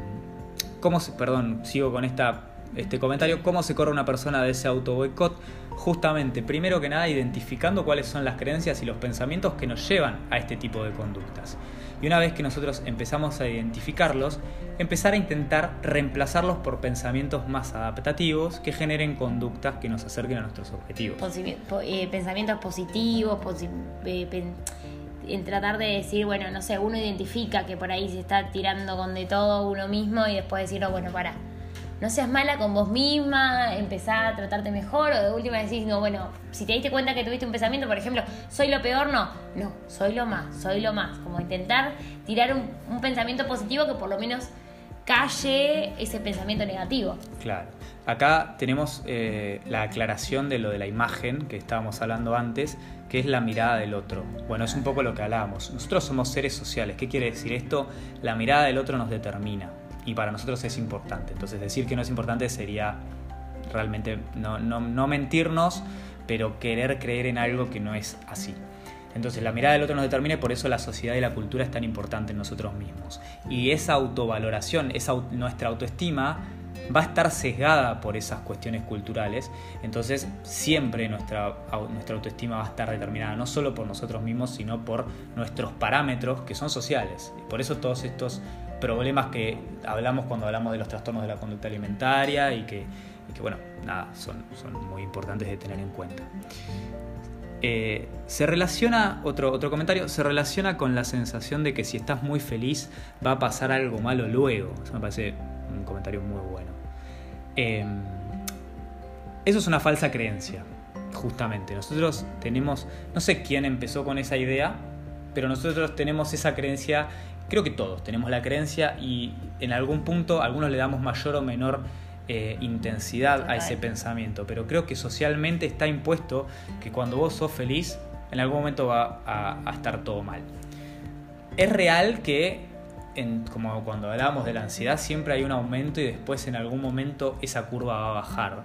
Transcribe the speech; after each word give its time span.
¿Cómo, 0.82 1.00
perdón, 1.18 1.62
sigo 1.64 1.94
con 1.94 2.04
este 2.04 3.00
comentario, 3.00 3.42
¿cómo 3.44 3.64
se 3.64 3.76
corre 3.76 3.92
una 3.92 4.04
persona 4.04 4.44
de 4.44 4.52
ese 4.52 4.68
auto 4.68 4.96
boicot? 4.96 5.38
Justamente, 5.78 6.42
primero 6.42 6.80
que 6.80 6.90
nada, 6.90 7.08
identificando 7.08 7.84
cuáles 7.84 8.08
son 8.08 8.24
las 8.24 8.36
creencias 8.36 8.82
y 8.82 8.86
los 8.86 8.98
pensamientos 8.98 9.54
que 9.54 9.68
nos 9.68 9.88
llevan 9.88 10.20
a 10.30 10.38
este 10.38 10.56
tipo 10.56 10.84
de 10.84 10.92
conductas. 10.92 11.58
Y 12.02 12.08
una 12.08 12.20
vez 12.20 12.34
que 12.34 12.44
nosotros 12.44 12.84
empezamos 12.86 13.40
a 13.40 13.48
identificarlos, 13.48 14.40
empezar 14.78 15.14
a 15.14 15.16
intentar 15.16 15.80
reemplazarlos 15.82 16.58
por 16.58 16.82
pensamientos 16.82 17.48
más 17.48 17.74
adaptativos 17.74 18.60
que 18.60 18.74
generen 18.74 19.16
conductas 19.16 19.76
que 19.78 19.88
nos 19.88 20.04
acerquen 20.04 20.40
a 20.40 20.42
nuestros 20.42 20.72
objetivos. 20.72 21.18
Eh, 21.84 22.08
pensamientos 22.12 22.60
positivos, 22.60 23.40
eh, 24.06 24.54
en 25.28 25.44
tratar 25.46 25.78
de 25.78 25.86
decir, 25.86 26.26
bueno, 26.26 26.52
no 26.52 26.62
sé, 26.62 26.78
uno 26.80 26.98
identifica 26.98 27.66
que 27.66 27.78
por 27.78 27.92
ahí 27.92 28.10
se 28.10 28.20
está 28.20 28.52
tirando 28.52 28.98
con 28.98 29.14
de 29.14 29.26
todo 29.26 29.70
uno 29.70 29.88
mismo 29.88 30.28
y 30.28 30.36
después 30.36 30.64
decir, 30.64 30.84
oh, 30.84 30.92
bueno, 30.92 31.12
para, 31.12 31.34
no 32.04 32.10
seas 32.10 32.28
mala 32.28 32.58
con 32.58 32.74
vos 32.74 32.90
misma, 32.90 33.78
empezar 33.78 34.26
a 34.26 34.36
tratarte 34.36 34.72
mejor 34.72 35.14
o 35.14 35.24
de 35.24 35.32
última 35.32 35.60
decís, 35.60 35.86
no, 35.86 36.02
bueno, 36.02 36.28
si 36.52 36.66
te 36.66 36.74
diste 36.74 36.92
cuenta 36.92 37.14
que 37.14 37.24
tuviste 37.24 37.46
un 37.46 37.54
pensamiento, 37.54 37.88
por 37.88 37.98
ejemplo, 37.98 38.22
soy 38.50 38.68
lo 38.68 38.82
peor, 38.82 39.08
no, 39.08 39.30
no, 39.56 39.72
soy 39.88 40.14
lo 40.14 40.26
más, 40.26 40.54
soy 40.62 40.82
lo 40.82 40.92
más, 40.92 41.18
como 41.20 41.40
intentar 41.40 41.94
tirar 42.26 42.54
un, 42.54 43.00
pensamiento 43.00 43.48
positivo 43.48 43.86
que 43.88 43.94
por 43.94 44.10
lo 44.10 44.20
menos 44.20 44.50
calle 45.06 45.94
ese 45.98 46.20
pensamiento 46.20 46.66
negativo. 46.66 47.18
Claro. 47.42 47.70
Acá 48.06 48.56
tenemos 48.60 49.02
eh, 49.06 49.62
la 49.66 49.84
aclaración 49.84 50.50
de 50.50 50.60
lo 50.60 50.72
de 50.72 50.80
la 50.80 50.88
imagen 50.88 51.48
que 51.48 51.56
estábamos 51.56 52.02
hablando 52.02 52.36
antes, 52.36 52.78
que 53.08 53.20
es 53.20 53.26
la 53.26 53.40
mirada 53.40 53.78
del 53.78 53.94
otro. 53.94 54.26
Bueno, 54.50 54.66
es 54.66 54.76
un 54.76 54.84
poco 54.84 55.04
lo 55.04 55.14
que 55.14 55.22
hablábamos. 55.22 55.72
Nosotros 55.72 56.04
somos 56.04 56.28
seres 56.28 56.54
sociales. 56.54 56.98
¿Qué 56.98 57.08
quiere 57.08 57.28
decir 57.28 57.54
esto? 57.54 57.88
La 58.22 58.36
mirada 58.36 58.66
del 58.66 58.78
otro 58.78 58.98
nos 58.98 59.10
determina 59.10 59.70
y 60.06 60.14
para 60.14 60.32
nosotros 60.32 60.64
es 60.64 60.78
importante. 60.78 61.34
Entonces 61.34 61.60
decir 61.60 61.86
que 61.86 61.96
no 61.96 62.02
es 62.02 62.10
importante 62.10 62.50
sería 62.50 62.98
realmente 63.72 64.20
no, 64.36 64.60
no, 64.60 65.08
mentirnos, 65.08 65.84
pero 66.28 66.60
querer 66.60 67.00
creer 67.00 67.26
en 67.26 67.38
algo 67.38 67.70
que 67.70 67.80
no 67.80 67.96
es 67.96 68.18
así. 68.28 68.54
Entonces 69.16 69.44
la 69.44 69.52
mirada 69.52 69.74
del 69.74 69.84
otro 69.84 69.96
nos 69.96 70.04
determina 70.04 70.36
y 70.36 70.38
por 70.38 70.52
eso 70.52 70.68
la 70.68 70.80
sociedad 70.80 71.16
y 71.16 71.22
la 71.22 71.34
cultura 71.34 71.64
es 71.64 71.72
tan 71.72 71.84
importante 71.84 72.32
en 72.32 72.38
nosotros 72.38 72.74
mismos. 72.74 73.22
Y 73.50 73.72
esa 73.72 73.94
autovaloración, 73.94 74.92
esa, 74.92 75.14
nuestra 75.32 75.70
autoestima 75.70 76.40
va 76.94 77.02
a 77.02 77.04
estar 77.04 77.32
sesgada 77.32 78.02
por 78.02 78.18
esas 78.18 78.42
cuestiones 78.42 78.82
culturales, 78.84 79.52
entonces 79.84 80.28
siempre 80.42 81.08
nuestra, 81.08 81.56
nuestra 81.92 82.16
autoestima 82.16 82.58
va 82.58 82.64
a 82.64 82.68
estar 82.68 82.90
determinada 82.90 83.36
no 83.36 83.46
solo 83.46 83.74
por 83.74 83.88
nosotros 83.88 84.22
mismos, 84.22 84.50
sino 84.50 84.84
por 84.84 85.06
nuestros 85.36 85.72
parámetros 85.74 86.42
que 86.42 86.56
son 86.56 86.70
sociales. 86.70 87.32
Por 87.50 87.62
eso 87.62 87.78
todos 87.78 88.04
estos 88.04 88.42
problemas 88.84 89.28
que 89.28 89.58
hablamos 89.86 90.26
cuando 90.26 90.46
hablamos 90.46 90.74
de 90.74 90.78
los 90.78 90.90
trastornos 90.90 91.24
de 91.24 91.30
la 91.30 91.38
conducta 91.38 91.70
alimentaria 91.70 92.54
y 92.54 92.64
que, 92.64 92.86
bueno, 93.42 93.56
nada, 93.86 94.10
son, 94.14 94.44
son 94.62 94.74
muy 94.74 95.04
importantes 95.04 95.48
de 95.48 95.56
tener 95.56 95.80
en 95.80 95.88
cuenta. 95.88 96.22
Eh, 97.62 98.10
se 98.28 98.46
relaciona, 98.46 99.22
otro, 99.24 99.54
otro 99.54 99.70
comentario, 99.70 100.10
se 100.10 100.22
relaciona 100.22 100.76
con 100.76 100.96
la 100.96 101.06
sensación 101.06 101.64
de 101.64 101.74
que 101.74 101.86
si 101.86 101.96
estás 101.96 102.24
muy 102.24 102.42
feliz 102.42 102.90
va 103.26 103.32
a 103.32 103.40
pasar 103.40 103.72
algo 103.72 104.00
malo 104.00 104.28
luego. 104.28 104.74
Eso 104.84 104.92
me 104.92 105.00
parece 105.00 105.34
un 105.74 105.86
comentario 105.86 106.20
muy 106.20 106.42
bueno. 106.42 106.72
Em, 107.56 108.02
eso 109.46 109.60
es 109.60 109.68
una 109.68 109.80
falsa 109.80 110.12
creencia, 110.12 110.66
justamente. 111.14 111.74
Nosotros 111.74 112.26
tenemos, 112.42 112.86
no 113.16 113.22
sé 113.22 113.44
quién 113.44 113.64
empezó 113.64 114.04
con 114.04 114.18
esa 114.18 114.36
idea, 114.36 114.76
pero 115.34 115.48
nosotros 115.48 115.96
tenemos 115.96 116.34
esa 116.34 116.54
creencia 116.54 117.08
creo 117.50 117.64
que 117.64 117.72
todos 117.72 118.04
tenemos 118.04 118.30
la 118.30 118.42
creencia 118.42 118.98
y 119.00 119.34
en 119.60 119.74
algún 119.74 120.04
punto 120.04 120.42
algunos 120.42 120.70
le 120.70 120.78
damos 120.78 121.02
mayor 121.02 121.36
o 121.36 121.42
menor 121.42 121.82
eh, 122.28 122.58
intensidad 122.62 123.50
a 123.50 123.58
ese 123.58 123.76
pensamiento, 123.76 124.48
pero 124.48 124.66
creo 124.66 124.86
que 124.86 124.96
socialmente 124.96 125.66
está 125.66 125.88
impuesto 125.88 126.48
que 126.82 126.92
cuando 126.92 127.18
vos 127.18 127.34
sos 127.34 127.52
feliz, 127.52 128.00
en 128.32 128.40
algún 128.40 128.60
momento 128.60 128.88
va 128.88 129.20
a, 129.26 129.72
estar 129.72 130.04
todo 130.04 130.24
mal. 130.24 130.42
Es 131.58 131.70
real 131.70 132.22
que, 132.22 132.66
como 133.52 133.84
cuando 133.84 134.10
hablábamos 134.10 134.46
de 134.46 134.54
la 134.54 134.64
ansiedad, 134.64 134.98
siempre 134.98 135.34
hay 135.34 135.44
un 135.44 135.52
aumento 135.52 136.00
y 136.00 136.06
después 136.06 136.48
en 136.48 136.56
algún 136.56 136.82
momento 136.82 137.38
esa 137.42 137.68
curva 137.68 138.00
va 138.00 138.10
a 138.12 138.14
bajar. 138.14 138.64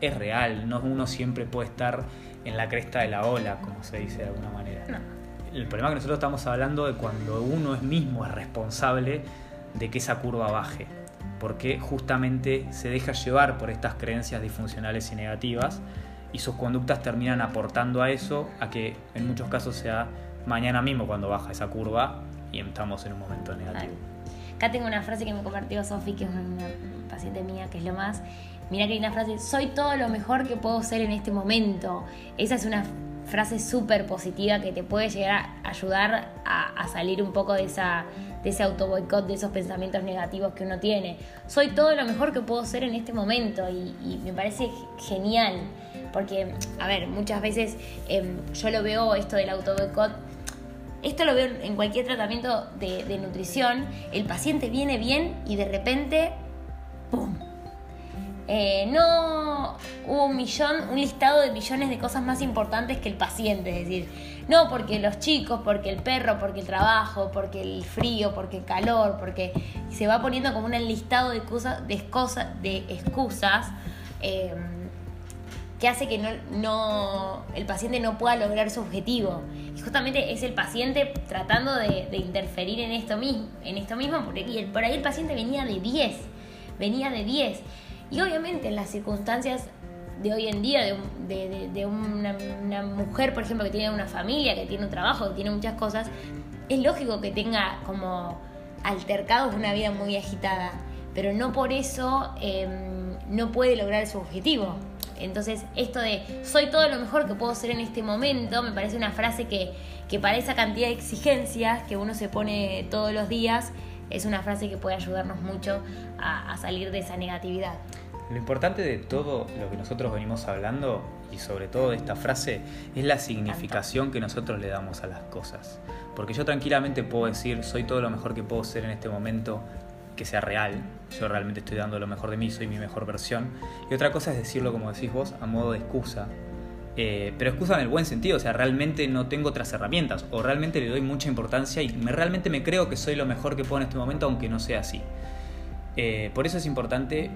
Es 0.00 0.16
real, 0.16 0.68
no 0.68 0.80
uno 0.80 1.06
siempre 1.06 1.44
puede 1.44 1.68
estar 1.68 2.04
en 2.44 2.56
la 2.56 2.68
cresta 2.68 3.00
de 3.00 3.08
la 3.08 3.26
ola, 3.26 3.60
como 3.60 3.84
se 3.84 3.98
dice 3.98 4.22
de 4.22 4.28
alguna 4.28 4.50
manera 4.50 5.13
el 5.54 5.66
problema 5.66 5.90
que 5.90 5.94
nosotros 5.96 6.16
estamos 6.16 6.46
hablando 6.46 6.86
de 6.86 6.94
cuando 6.94 7.42
uno 7.42 7.74
es 7.74 7.82
mismo 7.82 8.26
es 8.26 8.32
responsable 8.32 9.22
de 9.74 9.90
que 9.90 9.98
esa 9.98 10.16
curva 10.16 10.50
baje, 10.50 10.86
porque 11.38 11.78
justamente 11.78 12.66
se 12.72 12.88
deja 12.88 13.12
llevar 13.12 13.56
por 13.56 13.70
estas 13.70 13.94
creencias 13.94 14.42
disfuncionales 14.42 15.12
y 15.12 15.14
negativas 15.14 15.80
y 16.32 16.40
sus 16.40 16.56
conductas 16.56 17.02
terminan 17.02 17.40
aportando 17.40 18.02
a 18.02 18.10
eso, 18.10 18.48
a 18.58 18.70
que 18.70 18.96
en 19.14 19.28
muchos 19.28 19.48
casos 19.48 19.76
sea 19.76 20.08
mañana 20.46 20.82
mismo 20.82 21.06
cuando 21.06 21.28
baja 21.28 21.52
esa 21.52 21.68
curva 21.68 22.22
y 22.50 22.60
estamos 22.60 23.06
en 23.06 23.12
un 23.12 23.20
momento 23.20 23.54
negativo. 23.54 23.94
Acá 24.56 24.70
tengo 24.70 24.86
una 24.86 25.02
frase 25.02 25.24
que 25.24 25.32
me 25.32 25.42
compartió 25.42 25.82
Sofi, 25.84 26.12
que 26.14 26.24
es 26.24 26.30
una 26.30 26.66
paciente 27.08 27.42
mía, 27.42 27.68
que 27.70 27.78
es 27.78 27.84
lo 27.84 27.92
más. 27.92 28.22
Mira 28.70 28.86
que 28.86 28.94
hay 28.94 28.98
una 28.98 29.12
frase, 29.12 29.38
soy 29.38 29.66
todo 29.68 29.96
lo 29.96 30.08
mejor 30.08 30.46
que 30.48 30.56
puedo 30.56 30.82
ser 30.82 31.00
en 31.00 31.12
este 31.12 31.30
momento. 31.30 32.04
Esa 32.38 32.54
es 32.54 32.64
una 32.64 32.84
frase 33.26 33.58
súper 33.58 34.06
positiva 34.06 34.60
que 34.60 34.72
te 34.72 34.82
puede 34.82 35.08
llegar 35.08 35.46
a 35.62 35.70
ayudar 35.70 36.28
a, 36.44 36.88
salir 36.88 37.22
un 37.22 37.32
poco 37.32 37.54
de, 37.54 37.64
esa, 37.64 38.04
de 38.42 38.50
ese 38.50 38.62
autoboicot, 38.62 39.26
de 39.26 39.34
esos 39.34 39.50
pensamientos 39.50 40.02
negativos 40.02 40.54
que 40.54 40.64
uno 40.64 40.78
tiene. 40.78 41.16
Soy 41.48 41.68
todo 41.68 41.94
lo 41.94 42.04
mejor 42.04 42.32
que 42.32 42.40
puedo 42.40 42.64
ser 42.64 42.84
en 42.84 42.94
este 42.94 43.12
momento 43.12 43.68
y, 43.68 44.20
me 44.22 44.32
parece 44.32 44.70
genial, 44.98 45.60
porque, 46.12 46.54
a 46.78 46.86
ver, 46.86 47.08
muchas 47.08 47.40
veces 47.42 47.76
em, 48.08 48.36
yo 48.52 48.70
lo 48.70 48.82
veo 48.82 49.14
esto 49.14 49.36
del 49.36 49.50
autoboicot. 49.50 50.12
Esto 51.02 51.24
lo 51.24 51.34
veo 51.34 51.48
en 51.62 51.74
cualquier 51.76 52.06
tratamiento 52.06 52.66
de, 52.78 53.04
de 53.04 53.18
nutrición. 53.18 53.86
El 54.12 54.24
paciente 54.24 54.70
viene 54.70 54.98
bien 54.98 55.34
y 55.46 55.56
de 55.56 55.66
repente, 55.66 56.32
¡pum! 57.10 57.53
Eh, 58.46 58.86
no 58.92 59.76
hubo 60.06 60.26
un 60.26 60.36
millón, 60.36 60.88
un 60.90 60.96
listado 60.96 61.40
de 61.40 61.50
millones 61.50 61.88
de 61.88 61.98
cosas 61.98 62.22
más 62.22 62.42
importantes 62.42 62.98
que 62.98 63.08
el 63.08 63.14
paciente, 63.14 63.70
es 63.70 63.88
decir, 63.88 64.08
no 64.48 64.68
porque 64.68 64.98
los 64.98 65.18
chicos, 65.18 65.60
porque 65.64 65.90
el 65.90 66.02
perro, 66.02 66.38
porque 66.38 66.60
el 66.60 66.66
trabajo, 66.66 67.30
porque 67.32 67.62
el 67.62 67.84
frío, 67.84 68.34
porque 68.34 68.58
el 68.58 68.64
calor, 68.64 69.16
porque 69.18 69.52
se 69.90 70.06
va 70.06 70.20
poniendo 70.20 70.52
como 70.52 70.66
un 70.66 70.72
listado 70.72 71.30
de, 71.30 71.38
excusas, 71.38 71.86
de, 71.86 71.92
de 72.62 72.94
excusas 72.94 73.68
em, 74.20 74.74
que 75.80 75.88
hace 75.88 76.06
que 76.06 76.18
no, 76.50 77.42
el 77.54 77.64
paciente 77.64 78.00
no 78.00 78.18
pueda 78.18 78.36
lograr 78.36 78.70
su 78.70 78.80
objetivo. 78.80 79.42
Y 79.76 79.80
justamente 79.80 80.32
es 80.32 80.42
el 80.42 80.52
paciente 80.52 81.12
tratando 81.28 81.74
de, 81.74 82.08
interferir 82.12 82.80
en 82.80 82.92
esto 82.92 83.16
mismo, 83.16 83.48
en 83.64 83.78
esto 83.78 83.96
mismo 83.96 84.22
porque 84.24 84.68
por 84.72 84.84
ahí 84.84 84.94
el 84.94 85.02
paciente 85.02 85.34
venía 85.34 85.64
de 85.64 85.80
10, 85.80 86.16
venía 86.78 87.10
de 87.10 87.24
10 87.24 87.60
y 88.14 88.20
obviamente 88.20 88.68
en 88.68 88.76
las 88.76 88.90
circunstancias 88.90 89.64
de 90.22 90.32
hoy 90.32 90.46
en 90.46 90.62
día, 90.62 90.82
de, 91.26 91.86
una, 91.86 92.82
mujer, 92.82 93.34
por 93.34 93.42
ejemplo, 93.42 93.64
que 93.64 93.72
tiene 93.72 93.90
una 93.90 94.06
familia, 94.06 94.54
que 94.54 94.66
tiene 94.66 94.84
un 94.84 94.90
trabajo, 94.90 95.30
que 95.30 95.34
tiene 95.34 95.50
muchas 95.50 95.74
cosas, 95.74 96.06
es 96.68 96.78
lógico 96.78 97.20
que 97.20 97.32
tenga 97.32 97.80
como 97.84 98.38
altercados 98.84 99.54
una 99.54 99.74
vida 99.74 99.90
muy 99.90 100.16
agitada, 100.16 100.70
pero 101.12 101.32
no 101.32 101.52
por 101.52 101.72
eso 101.72 102.32
em, 102.40 103.16
no 103.28 103.50
puede 103.50 103.74
lograr 103.74 104.06
su 104.06 104.18
objetivo. 104.18 104.76
Entonces, 105.18 105.64
esto 105.74 105.98
de 105.98 106.22
soy 106.44 106.70
todo 106.70 106.88
lo 106.88 107.00
mejor 107.00 107.26
que 107.26 107.34
puedo 107.34 107.54
ser 107.56 107.70
en 107.70 107.80
este 107.80 108.02
momento, 108.02 108.62
me 108.62 108.70
parece 108.70 108.96
una 108.96 109.10
frase 109.10 109.46
que, 109.46 109.72
que 110.08 110.20
para 110.20 110.36
esa 110.36 110.54
cantidad 110.54 110.86
de 110.86 110.94
exigencias 110.94 111.82
que 111.82 111.96
uno 111.96 112.14
se 112.14 112.28
pone 112.28 112.86
todos 112.90 113.12
los 113.12 113.28
días, 113.28 113.72
es 114.10 114.24
una 114.24 114.42
frase 114.42 114.68
que 114.68 114.76
puede 114.76 114.96
ayudarnos 114.96 115.40
mucho 115.40 115.82
a, 116.18 116.56
salir 116.56 116.90
de 116.90 116.98
esa 117.00 117.16
negatividad. 117.16 117.74
Lo 118.30 118.36
importante 118.36 118.82
de 118.82 118.98
todo 118.98 119.46
lo 119.60 119.70
que 119.70 119.76
nosotros 119.76 120.12
venimos 120.12 120.46
hablando 120.48 121.02
y 121.30 121.38
sobre 121.38 121.68
todo 121.68 121.90
de 121.90 121.96
esta 121.96 122.16
frase 122.16 122.62
es 122.94 123.04
la 123.04 123.18
significación 123.18 124.10
que 124.10 124.20
nosotros 124.20 124.60
le 124.60 124.68
damos 124.68 125.02
a 125.02 125.06
las 125.06 125.20
cosas. 125.24 125.78
Porque 126.16 126.32
yo 126.32 126.44
tranquilamente 126.44 127.02
puedo 127.02 127.26
decir, 127.26 127.62
soy 127.64 127.84
todo 127.84 128.00
lo 128.00 128.08
mejor 128.08 128.34
que 128.34 128.42
puedo 128.42 128.64
ser 128.64 128.84
en 128.84 128.90
este 128.90 129.08
momento, 129.08 129.60
que 130.16 130.24
sea 130.24 130.40
real, 130.40 130.74
yo 131.18 131.28
realmente 131.28 131.60
estoy 131.60 131.76
dando 131.76 131.98
lo 131.98 132.06
mejor 132.06 132.30
de 132.30 132.36
mí, 132.36 132.50
soy 132.50 132.66
mi 132.66 132.78
mejor 132.78 133.04
versión. 133.04 133.50
Y 133.90 133.94
otra 133.94 134.10
cosa 134.10 134.32
es 134.32 134.38
decirlo, 134.38 134.72
como 134.72 134.90
decís 134.90 135.12
vos, 135.12 135.34
a 135.40 135.46
modo 135.46 135.72
de 135.72 135.78
excusa, 135.78 136.28
eh, 136.96 137.34
pero 137.36 137.50
excusa 137.50 137.74
en 137.74 137.80
el 137.80 137.88
buen 137.88 138.06
sentido, 138.06 138.36
o 138.36 138.40
sea, 138.40 138.52
realmente 138.52 139.08
no 139.08 139.26
tengo 139.26 139.48
otras 139.48 139.72
herramientas 139.72 140.26
o 140.30 140.42
realmente 140.42 140.80
le 140.80 140.88
doy 140.88 141.00
mucha 141.00 141.28
importancia 141.28 141.82
y 141.82 141.92
me, 141.92 142.12
realmente 142.12 142.50
me 142.50 142.62
creo 142.62 142.88
que 142.88 142.96
soy 142.96 143.16
lo 143.16 143.26
mejor 143.26 143.56
que 143.56 143.64
puedo 143.64 143.78
en 143.78 143.88
este 143.88 143.98
momento, 143.98 144.26
aunque 144.26 144.48
no 144.48 144.60
sea 144.60 144.80
así. 144.80 145.02
Eh, 145.96 146.30
por 146.34 146.46
eso 146.46 146.58
es 146.58 146.66
importante 146.66 147.30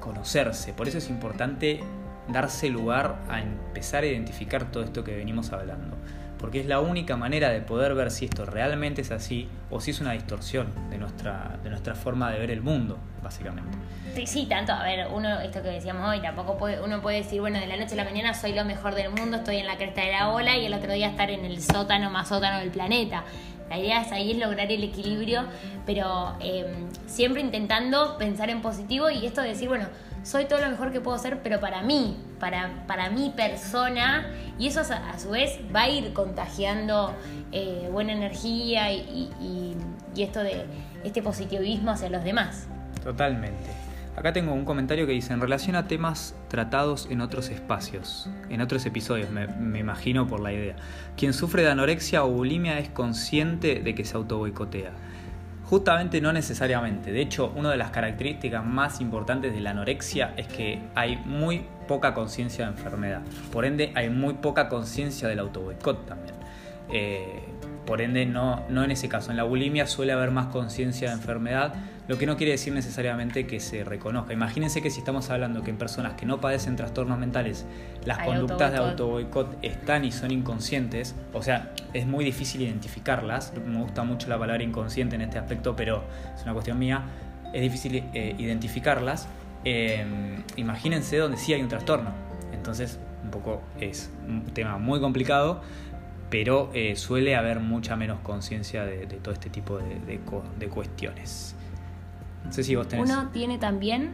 conocerse, 0.00 0.72
por 0.72 0.88
eso 0.88 0.98
es 0.98 1.08
importante 1.08 1.80
darse 2.28 2.68
lugar 2.68 3.20
a 3.28 3.40
empezar 3.40 4.04
a 4.04 4.06
identificar 4.06 4.70
todo 4.70 4.84
esto 4.84 5.04
que 5.04 5.14
venimos 5.16 5.52
hablando. 5.52 5.96
porque 6.38 6.58
es 6.58 6.66
la 6.66 6.80
única 6.80 7.16
manera 7.16 7.50
de 7.50 7.60
poder 7.60 7.94
ver 7.94 8.10
si 8.10 8.24
esto 8.24 8.44
realmente 8.44 9.02
es 9.02 9.12
así 9.12 9.48
o 9.70 9.80
si 9.80 9.92
es 9.92 10.00
una 10.00 10.10
distorsión 10.10 10.66
de 10.90 10.98
nuestra, 10.98 11.56
de 11.62 11.70
nuestra 11.70 11.94
forma 11.94 12.32
de 12.32 12.40
ver 12.40 12.50
el 12.50 12.62
mundo, 12.62 12.98
básicamente. 13.22 13.78
Sí, 14.16 14.26
sí, 14.26 14.46
tanto, 14.46 14.72
a 14.72 14.82
ver, 14.82 15.06
uno, 15.12 15.38
esto 15.38 15.62
que 15.62 15.68
decíamos 15.68 16.04
hoy, 16.04 16.20
tampoco 16.20 16.58
puede, 16.58 16.82
uno 16.82 17.00
puede 17.00 17.18
decir, 17.18 17.40
bueno, 17.40 17.60
de 17.60 17.68
la 17.68 17.76
noche 17.76 17.94
a 17.94 17.96
la 17.98 18.04
mañana 18.04 18.34
soy 18.34 18.54
lo 18.54 18.64
mejor 18.64 18.96
del 18.96 19.10
mundo, 19.10 19.36
estoy 19.36 19.58
en 19.58 19.68
la 19.68 19.76
cresta 19.76 20.00
de 20.00 20.10
la 20.10 20.30
ola 20.30 20.56
y 20.56 20.66
el 20.66 20.74
otro 20.74 20.92
día 20.92 21.08
estar 21.08 21.30
en 21.30 21.44
el 21.44 21.62
sótano 21.62 22.10
más 22.10 22.28
sótano 22.28 22.58
del 22.58 22.72
planeta. 22.72 23.22
La 23.72 23.78
idea 23.78 24.02
es 24.02 24.12
ahí 24.12 24.32
es 24.32 24.36
lograr 24.36 24.70
el 24.70 24.84
equilibrio, 24.84 25.44
pero 25.86 26.36
eh, 26.40 26.66
siempre 27.06 27.40
intentando 27.40 28.18
pensar 28.18 28.50
en 28.50 28.60
positivo 28.60 29.08
y 29.08 29.24
esto 29.24 29.40
de 29.40 29.48
decir, 29.48 29.66
bueno, 29.66 29.86
soy 30.22 30.44
todo 30.44 30.60
lo 30.60 30.68
mejor 30.68 30.92
que 30.92 31.00
puedo 31.00 31.16
ser, 31.16 31.42
pero 31.42 31.58
para 31.58 31.80
mí, 31.80 32.18
para, 32.38 32.84
para 32.86 33.08
mi 33.08 33.30
persona, 33.30 34.30
y 34.58 34.66
eso 34.66 34.80
a, 34.80 35.18
su 35.18 35.30
vez 35.30 35.58
va 35.74 35.84
a 35.84 35.88
ir 35.88 36.12
contagiando 36.12 37.14
eh, 37.50 37.88
buena 37.90 38.12
energía 38.12 38.92
y, 38.92 39.30
y, 39.40 39.74
y 40.14 40.22
esto 40.22 40.40
de 40.40 40.66
este 41.02 41.22
positivismo 41.22 41.92
hacia 41.92 42.10
los 42.10 42.22
demás. 42.24 42.66
Totalmente. 43.02 43.81
Acá 44.16 44.34
tengo 44.34 44.52
un 44.52 44.66
comentario 44.66 45.06
que 45.06 45.12
dice, 45.12 45.32
en 45.32 45.40
relación 45.40 45.74
a 45.74 45.88
temas 45.88 46.34
tratados 46.48 47.08
en 47.10 47.22
otros 47.22 47.48
espacios, 47.48 48.28
en 48.50 48.60
otros 48.60 48.84
episodios, 48.84 49.30
me, 49.30 49.78
imagino 49.78 50.26
por 50.26 50.40
la 50.40 50.52
idea, 50.52 50.76
quien 51.16 51.32
sufre 51.32 51.62
de 51.62 51.70
anorexia 51.70 52.22
o 52.22 52.30
bulimia 52.30 52.78
es 52.78 52.90
consciente 52.90 53.80
de 53.80 53.94
que 53.94 54.04
se 54.04 54.16
autoboicotea. 54.16 54.92
Justamente 55.64 56.20
no 56.20 56.34
necesariamente. 56.34 57.10
De 57.12 57.22
hecho, 57.22 57.50
una 57.56 57.70
de 57.70 57.78
las 57.78 57.90
características 57.90 58.62
más 58.62 59.00
importantes 59.00 59.54
de 59.54 59.60
la 59.60 59.70
anorexia 59.70 60.34
es 60.36 60.46
que 60.46 60.82
hay 60.94 61.16
muy 61.24 61.64
poca 61.88 62.12
conciencia 62.12 62.66
de 62.66 62.72
enfermedad. 62.72 63.22
Por 63.50 63.64
ende, 63.64 63.92
hay 63.94 64.10
muy 64.10 64.34
poca 64.34 64.68
conciencia 64.68 65.28
del 65.28 65.38
autoboicot 65.38 66.04
también. 66.04 66.34
Eh, 66.92 67.40
por 67.86 68.02
ende, 68.02 68.26
no, 68.26 68.64
no 68.68 68.84
en 68.84 68.90
ese 68.90 69.08
caso. 69.08 69.30
En 69.30 69.38
la 69.38 69.44
bulimia 69.44 69.86
suele 69.86 70.12
haber 70.12 70.30
más 70.30 70.48
conciencia 70.48 71.08
de 71.08 71.14
enfermedad, 71.14 71.72
lo 72.08 72.18
que 72.18 72.26
no 72.26 72.36
quiere 72.36 72.52
decir 72.52 72.72
necesariamente 72.72 73.46
que 73.46 73.60
se 73.60 73.84
reconozca. 73.84 74.32
Imagínense 74.32 74.82
que 74.82 74.90
si 74.90 74.98
estamos 74.98 75.30
hablando 75.30 75.62
que 75.62 75.70
en 75.70 75.76
personas 75.76 76.14
que 76.14 76.26
no 76.26 76.40
padecen 76.40 76.74
trastornos 76.74 77.18
mentales, 77.18 77.64
las 78.04 78.18
conductas 78.18 78.72
de 78.72 78.78
autoboicot 78.78 79.58
están 79.62 80.04
y 80.04 80.10
son 80.10 80.32
inconscientes, 80.32 81.14
o 81.32 81.42
sea, 81.42 81.72
es 81.92 82.06
muy 82.06 82.24
difícil 82.24 82.62
identificarlas. 82.62 83.52
Me 83.64 83.78
gusta 83.80 84.02
mucho 84.02 84.28
la 84.28 84.38
palabra 84.38 84.62
inconsciente 84.62 85.14
en 85.14 85.22
este 85.22 85.38
aspecto, 85.38 85.76
pero 85.76 86.02
es 86.34 86.42
una 86.42 86.52
cuestión 86.52 86.78
mía. 86.78 87.04
Es 87.52 87.62
difícil 87.62 88.04
eh, 88.12 88.34
identificarlas. 88.36 89.28
Eh, 89.64 90.04
imagínense 90.56 91.18
donde 91.18 91.36
sí 91.36 91.54
hay 91.54 91.62
un 91.62 91.68
trastorno. 91.68 92.10
Entonces, 92.52 92.98
un 93.22 93.30
poco 93.30 93.62
es 93.78 94.10
un 94.26 94.44
tema 94.46 94.76
muy 94.78 94.98
complicado, 94.98 95.62
pero 96.30 96.70
eh, 96.74 96.96
suele 96.96 97.36
haber 97.36 97.60
mucha 97.60 97.94
menos 97.94 98.18
conciencia 98.20 98.84
de, 98.84 99.06
todo 99.06 99.32
este 99.32 99.50
tipo 99.50 99.78
de, 99.78 100.18
de 100.58 100.68
cuestiones. 100.68 101.54
Vos 102.76 102.88
tenés. 102.88 103.10
Uno 103.10 103.28
tiene 103.32 103.58
también. 103.58 104.12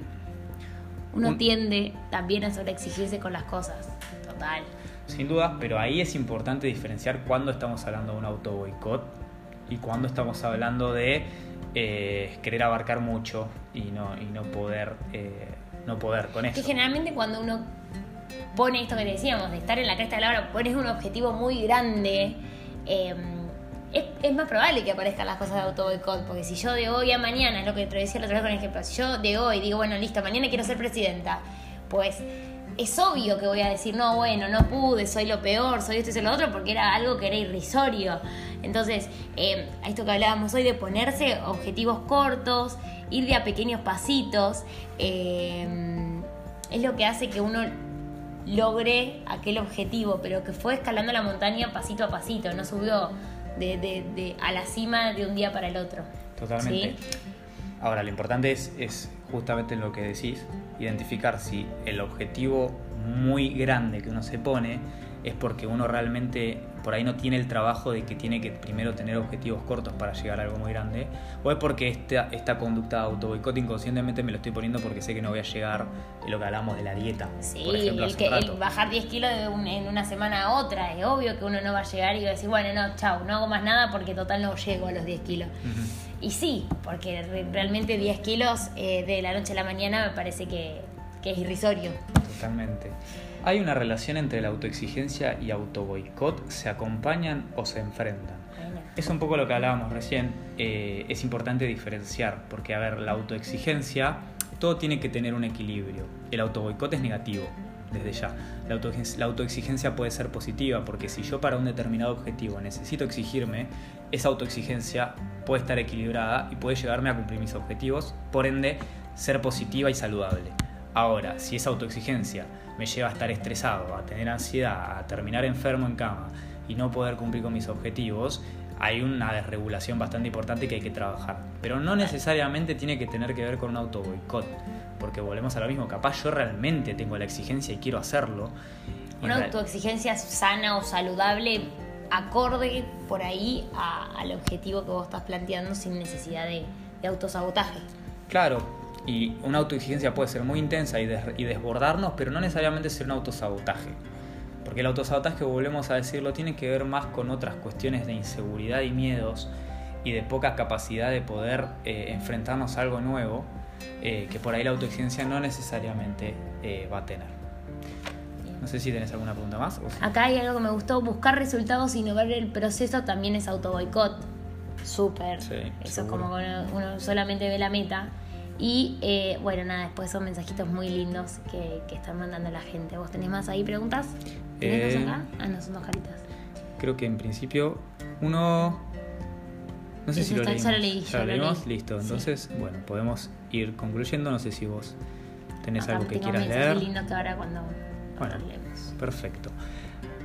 Uno 1.13 1.37
tiende 1.37 1.95
también 2.11 2.45
a 2.45 2.53
sobreexigirse 2.53 3.19
con 3.19 3.33
las 3.33 3.45
cosas. 3.45 3.89
Total. 4.25 4.63
Sin 5.07 5.27
duda, 5.27 5.57
pero 5.59 5.79
ahí 5.79 6.01
es 6.01 6.15
importante 6.15 6.67
diferenciar 6.67 7.25
cuándo 7.25 7.51
estamos 7.51 7.85
hablando 7.87 8.13
de 8.13 8.19
un 8.19 8.25
auto 8.25 8.53
boicot 8.53 9.03
y 9.71 9.79
cuándo 9.79 10.07
estamos 10.07 10.45
hablando 10.45 10.93
de 10.93 11.25
eh, 11.75 12.39
querer 12.43 12.63
abarcar 12.63 13.01
mucho 13.01 13.49
y 13.75 13.85
no, 13.85 14.17
y 14.21 14.27
no 14.27 14.43
poder 14.43 14.95
eh, 15.13 15.49
no 15.87 15.99
poder 15.99 16.29
con 16.29 16.45
eso. 16.45 16.55
Que 16.55 16.63
generalmente 16.63 17.15
cuando 17.15 17.41
uno 17.41 17.65
pone 18.55 18.83
esto 18.83 18.97
que 18.97 19.05
decíamos, 19.05 19.51
de 19.51 19.57
estar 19.57 19.79
en 19.79 19.87
la 19.87 19.97
cresta 19.97 20.17
de 20.17 20.23
la 20.23 20.29
hora, 20.29 20.53
pones 20.53 20.77
un 20.77 20.87
objetivo 20.87 21.33
muy 21.33 21.63
grande. 21.63 22.37
Eh, 22.87 23.15
es, 23.93 24.35
más 24.35 24.49
probable 24.49 24.85
que 24.85 24.93
aparezcan 24.93 25.27
las 25.27 25.37
cosas 25.37 25.55
de 25.55 25.61
auto 25.61 25.85
boicot, 25.85 26.27
porque 26.27 26.45
si 26.45 26.55
yo 26.55 26.73
de 26.73 26.89
hoy 26.89 27.13
a 27.13 27.19
mañana, 27.19 27.61
es 27.61 27.67
lo 27.67 27.75
que 27.75 27.87
te 27.87 27.97
decía 27.97 28.21
la 28.21 28.27
otra 28.27 28.41
vez 28.41 28.43
con 28.43 28.53
el 28.53 28.59
ejemplo, 28.59 28.85
si 28.85 28.97
yo 28.97 29.19
de 29.19 29.39
hoy 29.39 29.61
digo, 29.61 29.79
bueno, 29.79 29.97
listo, 29.97 30.23
mañana 30.23 30.49
quiero 30.49 30.65
ser 30.65 30.77
presidenta, 30.77 31.41
pues 31.89 32.19
es 32.77 32.99
obvio 32.99 33.39
que 33.39 33.47
voy 33.47 33.61
a 33.61 33.71
decir, 33.71 33.97
no, 33.97 34.17
bueno, 34.17 34.49
no 34.49 34.69
pude, 34.69 35.07
soy 35.07 35.27
lo 35.27 35.41
peor, 35.41 35.83
soy 35.83 35.97
esto 35.97 36.11
y 36.11 36.13
soy 36.13 36.23
lo 36.23 36.33
otro, 36.33 36.53
porque 36.53 36.71
era 36.71 36.95
algo 36.95 37.17
que 37.17 37.27
era 37.27 37.37
irrisorio. 37.37 38.21
Entonces, 38.63 39.09
eh, 39.37 39.69
a 39.83 39.89
esto 39.89 40.05
que 40.05 40.13
hablábamos 40.13 40.55
hoy 40.55 40.63
de 40.63 40.75
ponerse 40.75 41.39
objetivos 41.47 42.01
cortos, 42.07 42.77
ir 43.11 43.27
de 43.27 43.35
a 43.35 43.43
pequeños 43.43 43.81
pasitos, 43.81 44.63
eh, 44.99 45.67
es 46.71 46.83
lo 46.83 46.95
que 46.95 47.05
hace 47.05 47.31
que 47.31 47.41
uno 47.41 47.61
logre 48.47 49.23
aquel 49.27 49.59
objetivo, 49.59 50.21
pero 50.23 50.45
que 50.45 50.53
fue 50.53 50.75
escalando 50.75 51.13
la 51.13 51.23
montaña 51.23 51.73
pasito 51.73 52.05
a 52.05 52.09
pasito, 52.09 52.53
no 52.55 52.65
subió 52.65 53.11
de, 53.59 53.79
de, 53.79 54.05
de, 54.15 54.37
a 54.41 54.53
la 54.53 54.65
cima 54.65 55.13
de 55.13 55.27
un 55.27 55.35
día 55.35 55.53
para 55.53 55.69
el 55.69 55.77
otro. 55.77 56.03
Totalmente. 56.39 56.97
Ahora, 57.81 58.03
lo 58.03 58.09
importante 58.09 58.51
es, 58.51 58.73
es 58.79 59.11
justamente 59.31 59.77
lo 59.77 59.93
que 59.93 60.01
decís, 60.01 60.45
identificar 60.81 61.39
si 61.39 61.67
el 61.87 62.01
objetivo 62.01 62.73
muy 63.07 63.51
grande 63.51 64.03
que 64.03 64.11
uno 64.11 64.23
se 64.23 64.39
pone 64.39 64.79
es 65.25 65.35
porque 65.35 65.67
uno 65.67 65.87
realmente 65.87 66.61
por 66.83 66.95
ahí 66.95 67.05
no 67.05 67.17
tiene 67.17 67.37
el 67.37 67.49
trabajo 67.49 67.93
de 67.93 68.05
que 68.05 68.15
tiene 68.15 68.41
que 68.41 68.51
primero 68.51 68.95
tener 68.95 69.17
objetivos 69.17 69.63
cortos 69.65 69.93
para 69.95 70.13
llegar 70.13 70.41
a 70.41 70.45
algo 70.45 70.59
muy 70.59 70.73
grande, 70.73 71.07
o 71.43 71.51
es 71.51 71.57
porque 71.59 71.89
esta, 71.89 72.29
esta 72.31 72.59
conducta 72.59 72.99
de 72.99 73.03
autoboicot 73.03 73.57
inconscientemente 73.59 74.23
me 74.23 74.31
lo 74.33 74.37
estoy 74.37 74.53
poniendo 74.53 74.81
porque 74.81 75.03
sé 75.03 75.15
que 75.15 75.21
no 75.21 75.31
voy 75.31 75.41
a 75.41 75.43
llegar 75.43 75.87
en 76.25 76.31
lo 76.31 76.39
que 76.39 76.45
hablamos 76.45 76.77
de 76.77 76.83
la 76.83 76.95
dieta. 76.95 77.29
Sí, 77.41 77.63
el, 77.69 78.17
que, 78.17 78.31
bajar 78.59 78.91
10 78.91 79.07
kilos 79.07 79.31
en 79.31 79.87
una 79.87 80.05
semana 80.05 80.45
a 80.45 80.65
otra, 80.65 80.95
es 80.95 81.05
obvio 81.05 81.39
que 81.39 81.45
uno 81.45 81.61
no 81.61 81.73
va 81.73 81.81
a 81.81 81.85
llegar 81.85 82.17
y 82.17 82.23
va 82.23 82.29
a 82.29 82.33
decir, 82.33 82.49
bueno, 82.49 82.73
no, 82.73 82.97
chao, 82.97 83.25
no 83.25 83.37
hago 83.37 83.47
más 83.49 83.63
nada 83.63 83.91
porque 83.91 84.15
total 84.15 84.43
no 84.43 84.55
llego 84.55 84.87
a 84.87 84.93
los 84.93 85.05
10 85.05 85.21
kilos. 85.21 85.49
Y 86.21 86.31
sí, 86.31 86.67
porque 86.83 87.23
realmente 87.53 87.99
10 87.99 88.21
kilos 88.21 88.71
eh, 88.77 89.05
de 89.05 89.23
la 89.23 89.33
noche 89.33 89.53
a 89.53 89.57
la 89.57 89.65
mañana 89.65 90.09
me 90.09 90.15
parece 90.15 90.47
que, 90.47 90.81
que 91.23 91.33
es 91.33 91.39
irrisorio. 91.39 91.91
Totalmente. 92.35 92.91
¿Hay 93.49 93.61
una 93.61 93.73
relación 93.73 94.19
entre 94.19 94.43
la 94.43 94.49
autoexigencia 94.49 95.39
y 95.41 95.53
autoboicot? 95.53 96.51
¿Se 96.51 96.69
acompañan 96.69 97.47
o 97.57 97.65
se 97.65 97.81
enfrentan? 97.81 98.37
Es 98.95 99.09
un 99.09 99.19
poco 99.19 99.39
lo 99.39 99.47
que 99.47 99.55
hablábamos 99.55 99.91
recién. 99.91 100.35
Eh, 100.59 101.07
es 101.09 101.25
importante 101.25 101.65
diferenciar, 101.65 102.45
porque, 102.51 102.75
a 102.75 102.79
ver, 102.79 102.99
la 102.99 103.13
autoexigencia, 103.13 104.19
todo 104.59 104.77
tiene 104.77 105.01
que 105.01 105.09
tener 105.09 105.33
un 105.33 105.45
equilibrio. 105.45 106.05
El 106.31 106.41
autoboicot 106.41 106.93
es 106.93 107.01
negativo, 107.01 107.47
desde 107.91 108.13
ya. 108.13 108.37
La, 108.69 109.25
autoexigencia 109.25 109.97
puede 109.97 110.11
ser 110.11 110.29
positiva, 110.29 110.85
porque 110.85 111.09
si 111.09 111.23
yo 111.23 111.41
para 111.41 111.57
un 111.57 111.65
determinado 111.65 112.13
objetivo 112.13 112.61
necesito 112.61 113.05
exigirme, 113.05 113.67
esa 114.13 114.29
autoexigencia 114.29 115.15
puede 115.47 115.63
estar 115.63 115.79
equilibrada 115.79 116.51
y 116.53 116.57
puede 116.57 116.77
llegarme 116.77 117.09
a 117.09 117.17
cumplir 117.17 117.41
mis 117.41 117.55
objetivos, 117.55 118.15
por 118.31 118.45
ende, 118.45 118.77
ser 119.15 119.41
positiva 119.41 119.89
y 119.89 119.95
saludable. 119.95 120.51
Ahora, 120.93 121.39
si 121.39 121.57
esa 121.57 121.71
autoexigencia 121.71 122.45
me 122.79 122.87
lleva 122.87 123.09
a 123.09 123.13
estar 123.13 123.31
estresado, 123.31 123.95
a 123.95 124.03
tener 124.07 124.29
ansiedad, 124.29 124.99
a 124.99 125.07
terminar 125.07 125.45
enfermo 125.45 125.87
en 125.87 125.97
cama 125.97 126.29
y 126.69 126.75
no 126.75 126.91
poder 126.91 127.17
cumplir 127.17 127.43
con 127.43 127.53
mis 127.53 127.69
objetivos, 127.69 128.43
hay 128.79 129.03
una 129.03 129.33
desregulación 129.33 129.99
bastante 129.99 130.29
importante 130.29 130.69
que 130.69 130.77
hay 130.77 130.81
que 130.81 130.91
trabajar. 130.91 131.39
Pero 131.61 131.81
no 131.81 131.97
necesariamente 131.97 132.75
tiene 132.75 132.99
que 132.99 133.07
tener 133.07 133.35
que 133.35 133.45
ver 133.45 133.59
con 133.59 133.71
un 133.71 133.77
auto 133.77 134.03
boicot, 134.03 134.47
porque 135.01 135.21
volvemos 135.21 135.57
a 135.57 135.61
lo 135.61 135.69
mismo, 135.69 135.89
capaz 135.89 136.23
yo 136.23 136.31
realmente 136.31 136.95
tengo 136.95 137.19
la 137.19 137.25
exigencia 137.25 137.75
y 137.75 137.79
quiero 137.79 137.99
hacerlo. 137.99 138.51
Una 139.21 139.45
autoexigencia 139.45 140.17
sana 140.17 140.77
o 140.77 140.83
saludable 140.83 141.63
acorde 142.11 142.85
por 143.09 143.23
ahí 143.23 143.69
al 144.17 144.33
objetivo 144.33 144.85
que 144.85 144.91
vos 144.91 145.05
estás 145.07 145.23
planteando 145.23 145.75
sin 145.75 145.99
necesidad 145.99 146.47
de, 146.47 146.65
de 147.03 147.09
autosabotaje. 147.09 147.81
Claro, 148.29 148.78
y 149.07 149.37
una 149.43 149.59
autoexigencia 149.59 150.15
puede 150.15 150.29
ser 150.29 150.45
muy 150.45 150.59
intensa 150.59 151.01
y, 151.01 151.07
desbordarnos, 151.07 152.13
pero 152.17 152.31
no 152.31 152.41
necesariamente 152.41 152.91
ser 152.91 153.07
un 153.07 153.13
autosabotaje. 153.13 153.91
Porque 154.65 154.81
el 154.81 154.87
autosabotaje, 154.87 155.45
volvemos 155.45 155.91
a 155.91 155.95
decirlo, 155.95 156.33
tiene 156.33 156.55
que 156.55 156.69
ver 156.69 156.85
más 156.85 157.07
con 157.07 157.31
otras 157.31 157.55
cuestiones 157.57 158.07
de 158.07 158.13
inseguridad 158.13 158.83
y 158.83 158.91
miedos 158.91 159.49
y 160.05 160.13
de 160.13 160.23
poca 160.23 160.55
capacidad 160.57 161.11
de 161.11 161.23
poder 161.23 161.67
eh, 161.85 162.07
enfrentarnos 162.09 162.77
a 162.77 162.83
algo 162.83 163.01
nuevo, 163.01 163.45
eh, 164.03 164.29
que 164.31 164.39
por 164.39 164.55
ahí 164.55 164.63
la 164.63 164.71
autoexigencia 164.71 165.25
no 165.25 165.41
necesariamente 165.41 166.35
eh, 166.63 166.89
va 166.93 166.99
a 166.99 167.07
tener. 167.07 167.39
No 168.61 168.67
sé 168.67 168.81
si 168.81 168.93
tenés 168.93 169.13
alguna 169.13 169.33
pregunta 169.33 169.59
más. 169.59 169.81
Acá 170.01 170.25
hay 170.25 170.37
algo 170.37 170.55
que 170.59 170.65
me 170.65 170.71
gustó, 170.71 171.01
buscar 171.01 171.39
resultados 171.39 171.95
y 171.95 172.03
no 172.03 172.15
ver 172.15 172.33
el 172.33 172.49
proceso 172.49 173.05
también 173.05 173.37
es 173.37 173.49
autoboicot. 173.49 174.19
Súper. 174.85 175.39
Eso 175.39 175.55
es 175.85 175.99
como 176.01 176.29
cuando 176.29 176.75
uno 176.75 177.01
solamente 177.01 177.49
ve 177.49 177.59
la 177.59 177.71
meta. 177.71 178.09
Y 178.59 178.99
eh, 179.03 179.39
bueno, 179.43 179.65
nada, 179.65 179.85
después 179.85 180.11
son 180.11 180.25
mensajitos 180.25 180.67
muy 180.67 180.89
lindos 180.89 181.39
que, 181.51 181.81
que, 181.89 181.95
están 181.95 182.19
mandando 182.19 182.51
la 182.51 182.61
gente. 182.61 182.99
¿Vos 182.99 183.11
tenés 183.11 183.29
más 183.29 183.49
ahí 183.49 183.63
preguntas? 183.63 184.09
¿Tenés 184.59 184.95
eh, 184.95 184.99
acá? 184.99 185.23
Ah, 185.39 185.47
no, 185.47 185.63
son 185.63 185.75
dos 185.75 185.85
caritas. 185.85 186.15
Creo 186.79 186.97
que 186.97 187.07
en 187.07 187.19
principio 187.19 187.79
uno... 188.21 188.81
No 190.07 190.13
sé 190.13 190.25
si 190.25 190.35
lo, 190.35 190.43
leímos. 190.43 190.63
Ya 190.63 190.73
lo 190.73 190.79
leí. 190.79 191.01
¿Ya 191.03 191.19
lo 191.21 191.27
leímos? 191.27 191.67
Listo. 191.67 192.01
Entonces, 192.01 192.51
bueno, 192.59 192.79
podemos 192.87 193.31
ir 193.53 193.77
concluyendo. 193.77 194.31
No 194.31 194.39
sé 194.39 194.51
si 194.51 194.67
vos 194.67 194.97
tenés 195.65 195.89
algo 195.89 196.09
que 196.09 196.19
quieras 196.19 196.49
leer. 196.49 196.77
lindo 196.79 197.01
que 197.07 197.15
ahora 197.15 197.37
cuando, 197.37 197.61
bueno, 198.19 198.35
leemos. 198.39 198.95
Perfecto. 198.99 199.51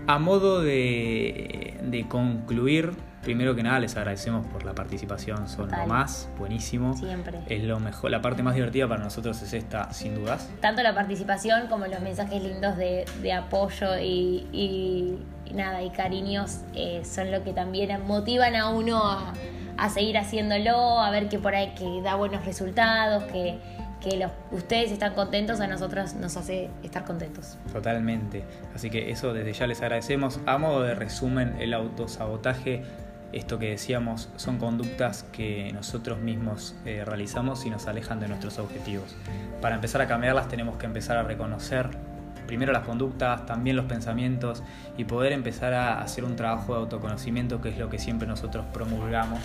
A 0.08 0.20
modo 0.20 0.62
de, 0.62 1.80
de 1.84 2.08
concluir, 2.08 2.94
primero 3.24 3.56
que 3.56 3.64
nada 3.64 3.80
les 3.80 3.96
agradecemos 3.98 4.46
por 4.48 4.64
la 4.66 4.74
participación, 4.76 5.48
son 5.48 5.66
Total. 5.70 5.82
lo 5.82 5.88
más, 5.88 6.30
buenísimo. 6.38 6.96
Siempre. 6.96 7.40
Es 7.48 7.64
lo 7.64 7.80
mejor, 7.80 8.12
la 8.12 8.22
parte 8.22 8.44
más 8.44 8.54
divertida 8.56 8.88
para 8.88 9.04
nosotros 9.04 9.42
es 9.42 9.54
esta, 9.54 9.92
sin 9.94 10.16
dudas. 10.16 10.50
Tanto 10.62 10.84
la 10.84 10.94
participación 10.94 11.68
como 11.68 11.88
los 11.88 12.00
mensajes 12.02 12.44
lindos 12.44 12.78
de, 12.78 13.06
de 13.22 13.34
apoyo 13.34 13.98
y, 14.00 14.48
y- 14.52 15.18
y 15.46 15.54
nada, 15.56 15.82
y 15.84 15.90
cariños 15.90 16.60
eh, 16.74 17.02
son 17.04 17.32
lo 17.32 17.44
que 17.44 17.52
también 17.54 17.90
motivan 18.08 18.56
a 18.56 18.70
uno 18.70 19.04
a, 19.04 19.34
a 19.78 19.90
seguir 19.90 20.18
haciéndolo, 20.18 21.00
a 21.02 21.10
ver 21.12 21.28
que 21.30 21.38
por 21.40 21.54
ahí 21.56 21.74
que 21.76 22.02
da 22.02 22.16
buenos 22.16 22.46
resultados, 22.46 23.24
que, 23.26 23.60
que 24.02 24.18
los, 24.18 24.32
ustedes 24.52 24.92
están 24.92 25.14
contentos, 25.14 25.60
a 25.60 25.68
nosotros 25.68 26.14
nos 26.16 26.38
hace 26.38 26.70
estar 26.82 27.04
contentos. 27.04 27.58
Totalmente. 27.74 28.44
Así 28.74 28.90
que 28.90 29.12
eso 29.12 29.34
desde 29.34 29.52
ya 29.54 29.68
les 29.68 29.82
agradecemos. 29.82 30.40
A 30.46 30.58
modo 30.58 30.82
de 30.82 30.96
resumen, 30.96 31.56
el 31.60 31.74
autosabotaje, 31.74 32.84
esto 33.34 33.60
que 33.60 33.72
decíamos, 33.72 34.30
son 34.38 34.58
conductas 34.58 35.24
que 35.32 35.72
nosotros 35.74 36.20
mismos 36.20 36.76
eh, 36.86 37.04
realizamos 37.06 37.66
y 37.66 37.70
nos 37.70 37.88
alejan 37.88 38.20
de 38.20 38.28
nuestros 38.28 38.60
objetivos. 38.60 39.16
Para 39.62 39.76
empezar 39.76 40.02
a 40.02 40.08
cambiarlas 40.08 40.48
tenemos 40.48 40.78
que 40.78 40.86
empezar 40.86 41.18
a 41.18 41.24
reconocer 41.24 41.90
primero 42.48 42.72
las 42.72 42.84
conductas, 42.84 43.46
también 43.46 43.76
los 43.76 43.86
pensamientos 43.86 44.64
y 44.98 45.06
poder 45.06 45.32
empezar 45.32 45.74
a 45.74 46.02
hacer 46.02 46.24
un 46.24 46.36
trabajo 46.36 46.74
de 46.74 46.82
autoconocimiento 46.82 47.62
que 47.62 47.70
es 47.70 47.78
lo 47.78 47.90
que 47.90 47.98
siempre 47.98 48.28
nosotros 48.28 48.66
promulgamos 48.74 49.40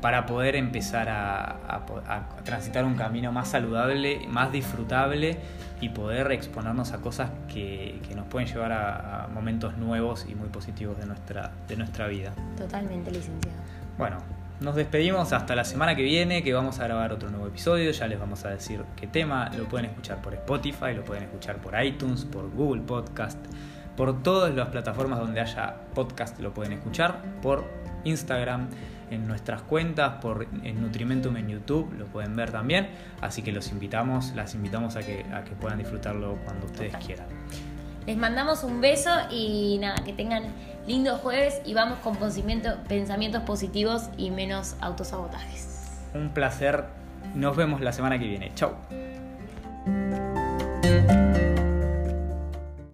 para 0.00 0.26
poder 0.26 0.56
empezar 0.56 1.08
a, 1.08 1.58
a 1.68 1.86
po- 1.86 2.02
a 2.08 2.28
transitar 2.44 2.84
un 2.84 2.94
camino 2.94 3.32
más 3.32 3.48
saludable, 3.48 4.26
más 4.28 4.50
disfrutable 4.50 5.38
y 5.80 5.90
poder 5.90 6.32
exponernos 6.32 6.92
a 6.92 6.98
cosas 6.98 7.30
que, 7.52 8.00
que 8.08 8.14
nos 8.14 8.26
pueden 8.26 8.48
llevar 8.48 8.72
a, 8.72 9.24
a 9.24 9.28
momentos 9.28 9.76
nuevos 9.76 10.26
y 10.28 10.34
muy 10.34 10.48
positivos 10.48 10.98
de 10.98 11.06
nuestra, 11.06 11.52
de 11.68 11.76
nuestra 11.76 12.06
vida. 12.06 12.32
Totalmente 12.56 13.10
licenciado. 13.10 13.58
Bueno, 13.98 14.18
nos 14.60 14.74
despedimos 14.74 15.32
hasta 15.32 15.54
la 15.54 15.64
semana 15.64 15.94
que 15.96 16.02
viene 16.02 16.42
que 16.42 16.52
vamos 16.52 16.80
a 16.80 16.84
grabar 16.84 17.12
otro 17.12 17.30
nuevo 17.30 17.46
episodio, 17.46 17.90
ya 17.90 18.06
les 18.06 18.18
vamos 18.18 18.44
a 18.44 18.50
decir 18.50 18.82
qué 18.96 19.06
tema, 19.06 19.50
lo 19.56 19.64
pueden 19.64 19.86
escuchar 19.86 20.20
por 20.20 20.34
Spotify, 20.34 20.94
lo 20.94 21.04
pueden 21.04 21.24
escuchar 21.24 21.56
por 21.56 21.82
iTunes, 21.82 22.24
por 22.24 22.50
Google 22.50 22.82
Podcast, 22.82 23.38
por 23.96 24.22
todas 24.22 24.54
las 24.54 24.68
plataformas 24.68 25.18
donde 25.18 25.40
haya 25.40 25.76
podcast 25.94 26.38
lo 26.40 26.52
pueden 26.52 26.72
escuchar, 26.72 27.22
por 27.42 27.64
Instagram, 28.04 28.68
en 29.10 29.26
nuestras 29.26 29.62
cuentas, 29.62 30.14
por 30.22 30.46
en 30.62 30.80
Nutrimentum 30.80 31.36
en 31.36 31.48
YouTube, 31.48 31.92
lo 31.98 32.06
pueden 32.06 32.36
ver 32.36 32.50
también, 32.52 32.88
así 33.20 33.42
que 33.42 33.52
los 33.52 33.70
invitamos, 33.72 34.32
las 34.34 34.54
invitamos 34.54 34.96
a 34.96 35.00
que, 35.00 35.24
a 35.32 35.44
que 35.44 35.52
puedan 35.52 35.78
disfrutarlo 35.78 36.38
cuando 36.44 36.66
ustedes 36.66 36.92
Total. 36.92 37.06
quieran. 37.06 37.26
Les 38.06 38.16
mandamos 38.16 38.64
un 38.64 38.80
beso 38.80 39.10
y 39.30 39.78
nada, 39.80 40.02
que 40.04 40.12
tengan 40.12 40.44
lindo 40.86 41.16
jueves 41.18 41.60
y 41.64 41.74
vamos 41.74 41.98
con 41.98 42.16
pensamiento- 42.16 42.76
pensamientos 42.88 43.42
positivos 43.42 44.08
y 44.16 44.30
menos 44.30 44.76
autosabotajes. 44.80 46.00
Un 46.14 46.30
placer, 46.30 46.84
nos 47.34 47.56
vemos 47.56 47.80
la 47.80 47.92
semana 47.92 48.18
que 48.18 48.26
viene, 48.26 48.52
chau. 48.54 48.72